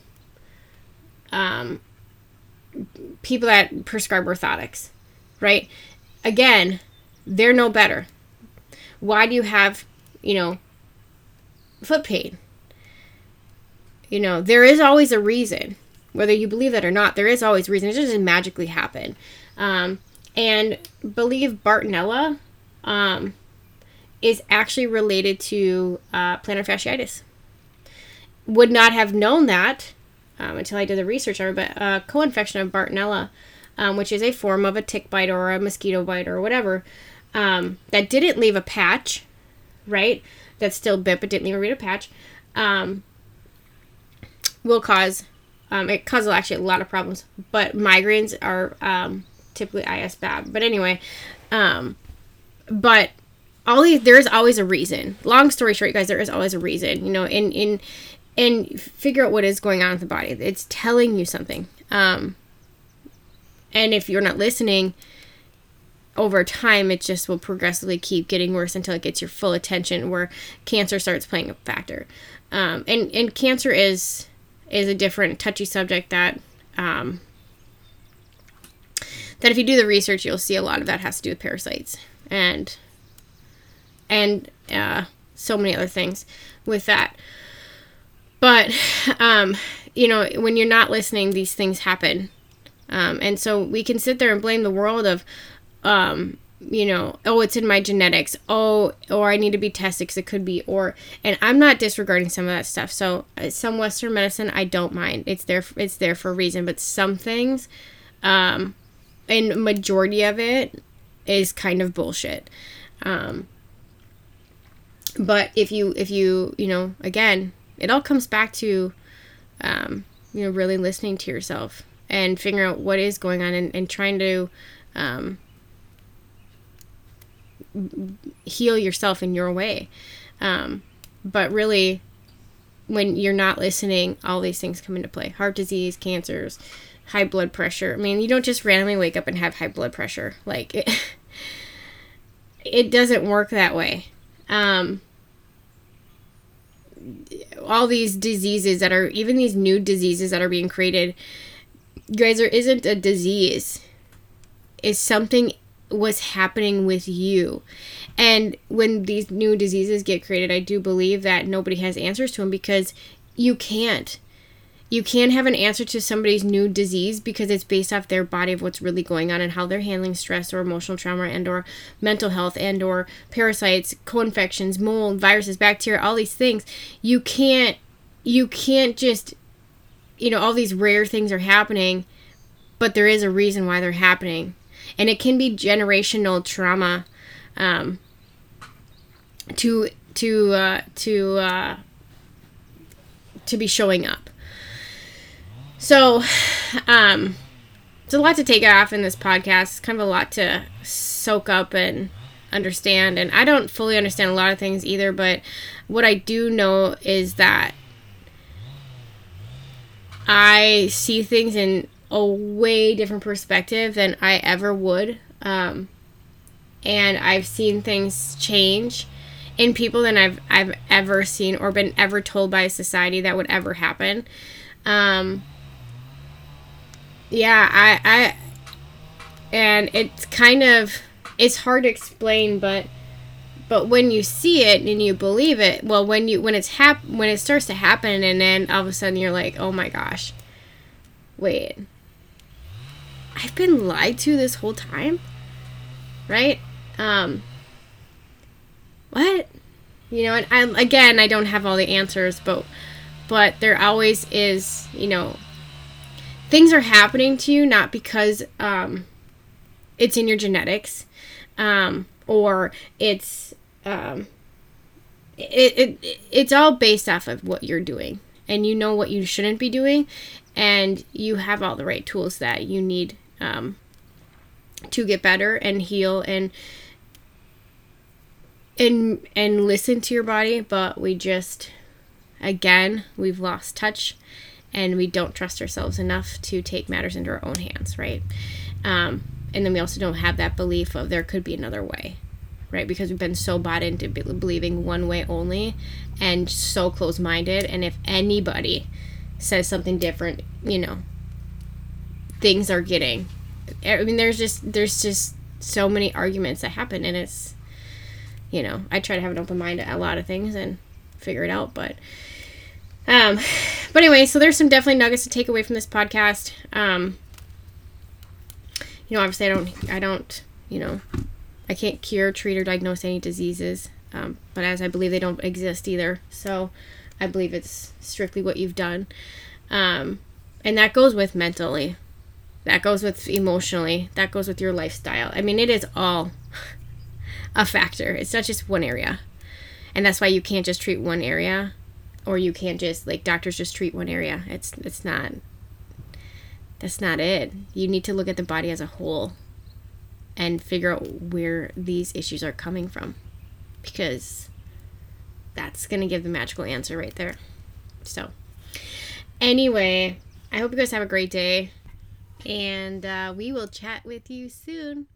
um, 1.32 1.82
people 3.22 3.48
that 3.48 3.86
prescribe 3.86 4.26
orthotics, 4.26 4.90
right? 5.40 5.68
Again, 6.24 6.80
they're 7.26 7.54
no 7.54 7.70
better. 7.70 8.08
Why 9.00 9.26
do 9.26 9.36
you 9.36 9.42
have, 9.44 9.86
you 10.22 10.34
know, 10.34 10.58
foot 11.82 12.04
pain? 12.04 12.38
You 14.14 14.20
know, 14.20 14.42
there 14.42 14.64
is 14.64 14.80
always 14.80 15.12
a 15.12 15.20
reason, 15.20 15.76
whether 16.12 16.34
you 16.34 16.48
believe 16.48 16.72
that 16.74 16.86
or 16.86 16.92
not. 16.92 17.16
There 17.16 17.28
is 17.28 17.42
always 17.42 17.68
a 17.68 17.72
reason. 17.72 17.90
It 17.90 17.96
doesn't 17.96 18.24
magically 18.24 18.68
happen. 18.68 19.16
Um, 19.58 20.00
and 20.36 20.78
believe 21.16 21.64
Bartonella. 21.64 22.38
Um, 22.84 23.34
is 24.24 24.42
actually 24.50 24.88
related 24.88 25.38
to 25.38 26.00
uh, 26.14 26.38
plantar 26.38 26.66
fasciitis. 26.66 27.22
Would 28.48 28.72
not 28.72 28.94
have 28.94 29.14
known 29.14 29.48
that 29.48 29.94
um, 30.40 30.58
until 30.58 30.78
I 30.78 30.86
did 30.86 30.98
the 30.98 31.06
research 31.06 31.42
on 31.42 31.48
it, 31.48 31.56
but 31.56 31.82
uh, 31.82 32.00
co-infection 32.08 32.62
of 32.62 32.72
Bartonella, 32.72 33.30
um, 33.78 33.98
which 33.98 34.14
is 34.14 34.24
a 34.24 34.32
form 34.32 34.66
of 34.66 34.78
a 34.78 34.82
tick 34.82 35.10
bite 35.10 35.30
or 35.30 35.52
a 35.52 35.60
mosquito 35.60 36.06
bite 36.06 36.28
or 36.28 36.40
whatever, 36.40 36.86
um, 37.34 37.80
that 37.92 38.10
didn't 38.10 38.40
leave 38.40 38.56
a 38.56 38.62
patch, 38.62 39.26
right? 39.86 40.24
That 40.60 40.74
still 40.74 40.98
bit 40.98 41.20
but 41.20 41.30
didn't 41.30 41.46
leave 41.46 41.56
a 41.56 41.60
real 41.60 41.76
patch, 41.76 42.10
um, 42.56 43.04
will 44.64 44.82
cause 44.82 45.24
um, 45.72 45.90
it 45.90 46.06
causes 46.06 46.28
actually 46.28 46.58
a 46.58 46.68
lot 46.68 46.82
of 46.82 46.90
problems. 46.90 47.26
But 47.52 47.76
migraines 47.76 48.36
are 48.42 48.76
um, 48.82 49.26
typically 49.54 49.84
IS 49.84 50.16
bad. 50.16 50.54
But 50.54 50.64
anyway, 50.64 51.00
but 52.70 53.12
all 53.66 53.82
these 53.84 54.02
there 54.02 54.18
is 54.18 54.28
always 54.28 54.58
a 54.58 54.66
reason. 54.66 55.18
Long 55.24 55.52
story 55.52 55.74
short, 55.74 55.94
guys, 55.94 56.08
there 56.08 56.20
is 56.20 56.30
always 56.30 56.54
a 56.54 56.60
reason. 56.60 57.06
You 57.06 57.12
know, 57.12 57.26
in 57.26 57.52
in 57.52 57.82
and 58.38 58.82
figure 58.82 59.26
out 59.26 59.32
what 59.32 59.44
is 59.44 59.60
going 59.60 59.84
on 59.84 59.92
with 59.92 60.00
the 60.02 60.06
body. 60.06 60.30
It's 60.30 60.66
telling 60.70 61.18
you 61.18 61.26
something. 61.26 61.68
Um, 61.92 62.36
and 63.74 63.94
if 63.94 64.10
you're 64.10 64.22
not 64.22 64.38
listening, 64.38 64.94
over 66.16 66.44
time, 66.44 66.92
it 66.92 67.02
just 67.02 67.28
will 67.28 67.40
progressively 67.40 67.98
keep 67.98 68.28
getting 68.28 68.54
worse 68.54 68.76
until 68.76 68.96
it 68.96 69.02
gets 69.02 69.22
your 69.22 69.30
full 69.30 69.54
attention, 69.54 70.10
where 70.10 70.30
cancer 70.66 71.00
starts 71.00 71.26
playing 71.26 71.50
a 71.50 71.56
factor. 71.56 72.06
Um, 72.52 72.84
and 72.88 73.12
and 73.12 73.34
cancer 73.34 73.72
is 73.72 74.28
is 74.74 74.88
a 74.88 74.96
different 74.96 75.40
touchy 75.40 75.66
subject 75.66 76.10
that 76.10 76.40
um, 76.78 77.22
that 79.40 79.52
if 79.52 79.58
you 79.58 79.64
do 79.64 79.78
the 79.78 79.86
research, 79.86 80.26
you'll 80.26 80.38
see 80.38 80.56
a 80.56 80.62
lot 80.62 80.82
of 80.82 80.88
that 80.88 81.02
has 81.02 81.18
to 81.18 81.22
do 81.24 81.30
with 81.30 81.40
parasites 81.40 81.98
and 82.30 82.78
and 84.10 84.50
uh, 84.72 85.06
so 85.36 85.58
many 85.58 85.76
other 85.76 85.88
things 85.88 86.26
with 86.66 86.86
that. 86.86 87.16
But, 88.40 88.74
um, 89.20 89.56
you 89.96 90.08
know, 90.08 90.28
when 90.36 90.58
you're 90.58 90.68
not 90.68 90.92
listening, 90.92 91.32
these 91.32 91.56
things 91.56 91.80
happen. 91.80 92.30
Um, 92.90 93.20
and 93.22 93.40
so 93.40 93.64
we 93.64 93.84
can 93.84 94.00
sit 94.00 94.20
there 94.20 94.34
and 94.34 94.42
blame 94.42 94.64
the 94.64 94.70
world 94.70 95.06
of, 95.06 95.24
um, 95.84 96.38
you 96.70 96.86
know, 96.86 97.18
oh, 97.26 97.42
it's 97.42 97.56
in 97.56 97.68
my 97.68 97.82
genetics. 97.82 98.36
Oh, 98.50 98.94
or 99.10 99.32
I 99.32 99.38
need 99.38 99.52
to 99.52 99.58
be 99.58 99.70
tested 99.70 100.08
because 100.08 100.18
it 100.18 100.26
could 100.26 100.46
be. 100.46 100.62
Or, 100.68 100.96
and 101.24 101.38
I'm 101.42 101.60
not 101.60 101.80
disregarding 101.80 102.30
some 102.30 102.46
of 102.46 102.50
that 102.50 102.66
stuff. 102.66 102.92
So 102.92 103.26
uh, 103.38 103.50
some 103.50 103.78
Western 103.78 104.14
medicine, 104.14 104.50
I 104.52 104.66
don't 104.66 104.94
mind. 104.94 105.24
It's 105.26 105.44
there. 105.44 105.64
It's 105.76 105.98
there 105.98 106.16
for 106.16 106.32
a 106.32 106.34
reason. 106.34 106.66
But 106.66 106.80
some 106.80 107.16
things, 107.16 107.68
um, 108.22 108.76
and 109.28 109.64
majority 109.64 110.24
of 110.24 110.40
it 110.40 110.84
is 111.26 111.52
kind 111.52 111.82
of 111.82 111.94
bullshit. 111.94 112.50
Um, 113.04 113.48
but 115.18 115.52
if 115.56 115.72
you 115.72 115.94
if 115.96 116.10
you 116.10 116.56
you 116.58 116.68
know 116.68 116.96
again 117.02 117.54
it 117.78 117.90
all 117.90 118.02
comes 118.02 118.28
back 118.28 118.54
to 118.54 118.94
um, 119.62 120.06
you 120.34 120.44
know 120.44 120.50
really 120.50 120.78
listening 120.78 121.18
to 121.18 121.32
yourself 121.32 121.84
and 122.10 122.40
figuring 122.40 122.66
out 122.66 122.80
what 122.80 123.00
is 123.00 123.18
going 123.18 123.42
on 123.42 123.54
and, 123.54 123.74
and 123.76 123.90
trying 123.90 124.20
to 124.20 124.50
um, 124.96 125.38
heal 128.46 128.78
yourself 128.78 129.24
in 129.24 129.36
your 129.36 129.52
way. 129.52 129.90
Um, 130.42 130.84
but 131.24 131.52
really 131.52 132.02
when 132.88 133.16
you're 133.16 133.34
not 133.34 133.58
listening 133.58 134.18
all 134.24 134.42
these 134.42 134.60
things 134.60 134.82
come 134.82 134.96
into 134.96 135.08
play. 135.08 135.30
Heart 135.30 135.56
disease 135.56 135.98
cancers 135.98 136.60
high 137.08 137.24
blood 137.24 137.54
pressure. 137.54 137.94
I 137.94 138.02
mean 138.02 138.22
you 138.22 138.28
don't 138.28 138.46
just 138.46 138.66
randomly 138.66 138.98
wake 138.98 139.18
up 139.18 139.28
and 139.28 139.38
have 139.38 139.56
high 139.56 139.68
blood 139.68 139.94
pressure. 139.94 140.36
Like 140.46 140.76
it, 140.76 140.90
it 142.66 142.92
doesn't 142.92 143.28
work 143.28 143.50
that 143.50 143.76
way. 143.76 144.08
Um, 144.50 145.02
all 147.66 147.88
these 147.88 148.16
diseases 148.16 148.80
that 148.80 148.92
are 148.92 149.08
even 149.08 149.36
these 149.36 149.56
new 149.56 149.80
diseases 149.80 150.32
that 150.32 150.42
are 150.42 150.50
being 150.50 150.70
created 150.70 151.16
guys 152.16 152.38
there 152.38 152.48
isn't 152.48 152.86
a 152.86 152.96
disease. 152.96 153.80
Is 154.82 155.00
something 155.00 155.54
was 155.94 156.32
happening 156.32 156.86
with 156.86 157.08
you. 157.08 157.62
And 158.18 158.56
when 158.68 159.04
these 159.04 159.32
new 159.32 159.56
diseases 159.56 160.04
get 160.04 160.26
created, 160.26 160.52
I 160.52 160.60
do 160.60 160.80
believe 160.80 161.24
that 161.24 161.48
nobody 161.48 161.78
has 161.78 161.98
answers 161.98 162.32
to 162.34 162.42
them 162.42 162.50
because 162.50 162.94
you 163.36 163.56
can't. 163.56 164.20
You 164.90 165.02
can't 165.02 165.32
have 165.32 165.48
an 165.48 165.56
answer 165.56 165.86
to 165.86 166.00
somebody's 166.00 166.44
new 166.44 166.68
disease 166.68 167.20
because 167.20 167.50
it's 167.50 167.64
based 167.64 167.92
off 167.92 168.08
their 168.08 168.24
body 168.24 168.52
of 168.52 168.62
what's 168.62 168.80
really 168.80 169.02
going 169.02 169.32
on 169.32 169.42
and 169.42 169.54
how 169.54 169.66
they're 169.66 169.82
handling 169.82 170.14
stress 170.14 170.54
or 170.54 170.60
emotional 170.60 170.98
trauma 170.98 171.24
and 171.24 171.48
or 171.48 171.66
mental 172.00 172.30
health 172.30 172.56
and 172.58 172.84
or 172.84 173.08
parasites, 173.32 173.96
co-infections, 174.06 174.78
mold, 174.78 175.20
viruses, 175.20 175.58
bacteria, 175.58 176.00
all 176.00 176.14
these 176.14 176.36
things. 176.36 176.64
You 177.02 177.20
can't 177.20 177.78
you 178.24 178.46
can't 178.48 178.96
just 178.96 179.34
you 180.20 180.30
know 180.30 180.40
all 180.40 180.54
these 180.54 180.76
rare 180.76 181.08
things 181.08 181.32
are 181.32 181.40
happening, 181.40 182.06
but 182.78 182.94
there 182.94 183.08
is 183.08 183.24
a 183.24 183.32
reason 183.32 183.66
why 183.66 183.80
they're 183.80 183.94
happening 183.94 184.54
and 184.98 185.10
it 185.10 185.20
can 185.20 185.38
be 185.38 185.56
generational 185.56 186.44
trauma 186.44 187.06
um, 187.58 188.00
to 189.56 189.90
to 190.16 190.54
uh, 190.54 190.82
to 190.96 191.38
uh, 191.38 191.78
to 193.46 193.58
be 193.58 193.68
showing 193.68 194.06
up. 194.06 194.30
So, 195.78 196.24
um, 196.88 197.36
it's 198.06 198.14
a 198.14 198.20
lot 198.20 198.36
to 198.38 198.44
take 198.44 198.64
off 198.64 198.94
in 198.94 199.02
this 199.02 199.16
podcast. 199.16 199.64
It's 199.64 199.80
kind 199.80 200.00
of 200.00 200.08
a 200.08 200.10
lot 200.10 200.32
to 200.34 200.64
soak 200.82 201.50
up 201.50 201.74
and 201.74 202.10
understand. 202.54 203.20
And 203.20 203.32
I 203.32 203.44
don't 203.44 203.70
fully 203.70 203.98
understand 203.98 204.32
a 204.32 204.34
lot 204.34 204.52
of 204.52 204.60
things 204.60 204.86
either, 204.86 205.12
but 205.12 205.42
what 205.88 206.06
I 206.06 206.14
do 206.14 206.50
know 206.50 206.96
is 207.02 207.36
that 207.36 207.74
I 210.28 210.88
see 210.90 211.24
things 211.24 211.56
in 211.56 211.88
a 212.14 212.24
way 212.24 212.94
different 212.94 213.24
perspective 213.24 213.96
than 213.96 214.16
I 214.22 214.36
ever 214.36 214.74
would. 214.74 215.18
Um, 215.42 215.90
and 216.86 217.18
I've 217.18 217.48
seen 217.48 217.82
things 217.82 218.36
change 218.40 219.08
in 219.58 219.74
people 219.74 220.04
than 220.04 220.16
I've 220.16 220.40
I've 220.50 220.74
ever 220.90 221.24
seen 221.24 221.56
or 221.56 221.72
been 221.72 221.94
ever 221.98 222.22
told 222.22 222.52
by 222.52 222.68
society 222.68 223.22
that 223.22 223.36
would 223.36 223.48
ever 223.50 223.74
happen. 223.74 224.28
Um, 224.86 225.44
yeah, 227.30 227.68
I 227.72 228.00
I 228.04 228.36
and 229.52 229.90
it's 229.94 230.28
kind 230.28 230.62
of 230.62 230.94
it's 231.40 231.58
hard 231.58 231.84
to 231.84 231.90
explain, 231.90 232.60
but 232.60 232.86
but 233.68 233.88
when 233.88 234.12
you 234.12 234.22
see 234.22 234.64
it 234.66 234.82
and 234.82 235.02
you 235.02 235.16
believe 235.16 235.60
it, 235.60 235.84
well, 235.84 236.06
when 236.06 236.28
you 236.28 236.42
when 236.42 236.54
it's 236.54 236.76
hap 236.78 237.04
when 237.06 237.30
it 237.30 237.40
starts 237.40 237.66
to 237.68 237.74
happen, 237.74 238.24
and 238.24 238.40
then 238.40 238.70
all 238.70 238.82
of 238.82 238.88
a 238.88 238.94
sudden 238.94 239.18
you're 239.18 239.32
like, 239.32 239.60
oh 239.60 239.72
my 239.72 239.90
gosh, 239.90 240.32
wait, 241.38 241.78
I've 243.36 243.56
been 243.56 243.88
lied 243.88 244.18
to 244.20 244.38
this 244.38 244.56
whole 244.56 244.74
time? 244.74 245.20
Right? 246.28 246.60
Um, 246.98 247.44
what? 249.10 249.48
You 250.10 250.24
know, 250.24 250.36
and 250.36 250.48
I, 250.52 250.82
again, 250.82 251.20
I 251.20 251.28
don't 251.28 251.48
have 251.48 251.66
all 251.66 251.76
the 251.76 251.96
answers, 251.96 252.40
but 252.40 252.66
but 253.28 253.56
there 253.60 253.80
always 253.80 254.30
is, 254.32 254.88
you 254.94 255.08
know, 255.08 255.38
things 256.50 256.72
are 256.72 256.82
happening 256.82 257.38
to 257.38 257.52
you 257.52 257.66
not 257.66 257.92
because 257.92 258.44
um, 258.60 259.06
it's 259.98 260.18
in 260.18 260.28
your 260.28 260.38
genetics 260.38 261.06
um, 261.58 262.06
or 262.28 262.72
it's 263.00 263.56
um, 263.86 264.28
it, 265.38 266.00
it 266.04 266.20
it's 266.32 266.52
all 266.52 266.74
based 266.74 267.10
off 267.10 267.28
of 267.28 267.44
what 267.44 267.64
you're 267.64 267.80
doing 267.80 268.20
and 268.48 268.68
you 268.68 268.76
know 268.76 268.94
what 268.94 269.10
you 269.10 269.26
shouldn't 269.26 269.58
be 269.58 269.70
doing 269.70 270.08
and 270.56 271.04
you 271.12 271.38
have 271.38 271.64
all 271.64 271.76
the 271.76 271.86
right 271.86 272.06
tools 272.06 272.38
that 272.38 272.66
you 272.66 272.82
need 272.82 273.18
um, 273.44 273.76
to 274.90 275.06
get 275.06 275.22
better 275.22 275.56
and 275.56 275.82
heal 275.82 276.22
and 276.22 276.52
and 278.80 279.26
and 279.36 279.68
listen 279.68 280.02
to 280.02 280.14
your 280.14 280.24
body 280.24 280.60
but 280.60 281.00
we 281.00 281.14
just 281.14 281.72
again 282.42 283.04
we've 283.16 283.40
lost 283.40 283.78
touch 283.78 284.18
and 284.74 284.98
we 284.98 285.06
don't 285.06 285.36
trust 285.36 285.62
ourselves 285.62 286.00
enough 286.00 286.42
to 286.42 286.62
take 286.62 286.90
matters 286.90 287.16
into 287.16 287.30
our 287.30 287.46
own 287.46 287.56
hands 287.56 287.98
right? 287.98 288.24
Um, 288.84 289.24
and 289.54 289.64
then 289.64 289.74
we 289.74 289.80
also 289.80 290.00
don't 290.00 290.16
have 290.16 290.38
that 290.38 290.58
belief 290.58 290.96
of 290.96 291.10
there 291.10 291.24
could 291.24 291.44
be 291.44 291.54
another 291.54 291.84
way 291.84 292.18
right? 292.72 292.88
Because 292.88 293.12
we've 293.12 293.20
been 293.20 293.36
so 293.36 293.60
bought 293.60 293.84
into 293.84 294.10
believing 294.10 294.84
one 294.84 295.08
way 295.08 295.24
only 295.30 295.76
and 296.20 296.50
so 296.50 296.90
close-minded 296.90 297.66
and 297.66 297.84
if 297.84 297.98
anybody 298.06 298.88
says 299.38 299.68
something 299.68 300.00
different 300.00 300.42
you 300.64 300.80
know 300.80 300.98
things 302.44 302.70
are 302.70 302.82
getting. 302.82 303.28
I 303.86 304.04
mean, 304.04 304.18
there's 304.18 304.38
just 304.38 304.74
there's 304.74 305.02
just 305.02 305.34
so 305.62 305.88
many 305.88 306.14
arguments 306.14 306.62
that 306.62 306.72
happen, 306.72 307.06
and 307.06 307.16
it's 307.16 307.56
you 308.52 308.62
know 308.62 308.82
I 308.92 309.00
try 309.00 309.16
to 309.16 309.22
have 309.22 309.32
an 309.32 309.40
open 309.40 309.58
mind 309.58 309.80
to 309.80 309.96
a 309.96 309.98
lot 309.98 310.18
of 310.18 310.28
things 310.28 310.54
and 310.54 310.78
figure 311.18 311.44
it 311.44 311.50
out, 311.50 311.74
but. 311.74 311.96
Um, 313.06 313.38
but 313.92 314.02
anyway, 314.02 314.26
so 314.26 314.40
there's 314.40 314.56
some 314.56 314.70
definitely 314.70 315.00
nuggets 315.00 315.24
to 315.24 315.30
take 315.30 315.50
away 315.50 315.62
from 315.62 315.74
this 315.74 315.86
podcast. 315.86 316.54
Um, 316.72 317.18
you 319.10 319.18
know, 319.18 319.24
obviously, 319.24 319.48
I 319.48 319.50
don't, 319.50 319.90
I 319.92 320.00
don't, 320.00 320.44
you 320.70 320.80
know, 320.80 321.02
I 321.68 321.74
can't 321.74 322.02
cure, 322.02 322.32
treat, 322.32 322.58
or 322.58 322.64
diagnose 322.64 323.04
any 323.04 323.20
diseases. 323.20 323.90
Um, 324.14 324.38
but 324.54 324.64
as 324.64 324.82
I 324.82 324.88
believe 324.88 325.12
they 325.12 325.20
don't 325.20 325.44
exist 325.44 325.86
either, 325.90 326.22
so 326.30 326.70
I 327.20 327.28
believe 327.28 327.54
it's 327.54 327.92
strictly 328.00 328.42
what 328.42 328.56
you've 328.56 328.76
done. 328.76 329.08
Um, 329.70 330.20
and 330.64 330.78
that 330.78 330.94
goes 330.94 331.14
with 331.14 331.36
mentally 331.36 331.98
that 332.66 332.82
goes 332.82 333.04
with 333.04 333.28
emotionally. 333.28 334.10
That 334.16 334.32
goes 334.32 334.48
with 334.48 334.62
your 334.62 334.74
lifestyle. 334.74 335.32
I 335.34 335.42
mean 335.42 335.60
it 335.60 335.70
is 335.70 335.86
all 335.96 336.32
a 337.56 337.66
factor. 337.66 338.14
It's 338.14 338.34
not 338.34 338.46
just 338.46 338.70
one 338.70 338.84
area. 338.84 339.20
And 339.96 340.06
that's 340.06 340.20
why 340.20 340.28
you 340.28 340.42
can't 340.42 340.66
just 340.66 340.82
treat 340.82 341.00
one 341.00 341.22
area 341.22 341.74
or 342.26 342.38
you 342.38 342.54
can't 342.54 342.80
just 342.80 343.06
like 343.06 343.24
doctors 343.24 343.58
just 343.58 343.76
treat 343.76 343.94
one 343.94 344.10
area. 344.10 344.44
It's 344.48 344.74
it's 344.80 345.04
not 345.06 345.34
that's 346.80 347.00
not 347.00 347.20
it. 347.20 347.54
You 347.74 347.88
need 347.88 348.04
to 348.06 348.14
look 348.14 348.28
at 348.28 348.38
the 348.38 348.44
body 348.44 348.70
as 348.70 348.82
a 348.82 348.88
whole 348.88 349.34
and 350.36 350.62
figure 350.62 350.92
out 350.92 351.22
where 351.22 351.72
these 351.78 352.12
issues 352.16 352.44
are 352.44 352.52
coming 352.52 352.88
from 352.88 353.16
because 353.82 354.50
that's 355.54 355.86
going 355.86 356.02
to 356.02 356.08
give 356.08 356.24
the 356.24 356.30
magical 356.30 356.64
answer 356.64 356.98
right 356.98 357.16
there. 357.16 357.36
So 358.04 358.32
anyway 359.44 360.18
i 360.54 360.60
hope 360.60 360.72
you 360.72 360.78
guys 360.78 360.92
have 360.92 361.02
a 361.02 361.06
great 361.06 361.30
day 361.30 361.70
and 362.46 363.06
uh, 363.06 363.34
we 363.36 363.52
will 363.52 363.68
chat 363.68 364.06
with 364.06 364.30
you 364.30 364.50
soon. 364.50 365.08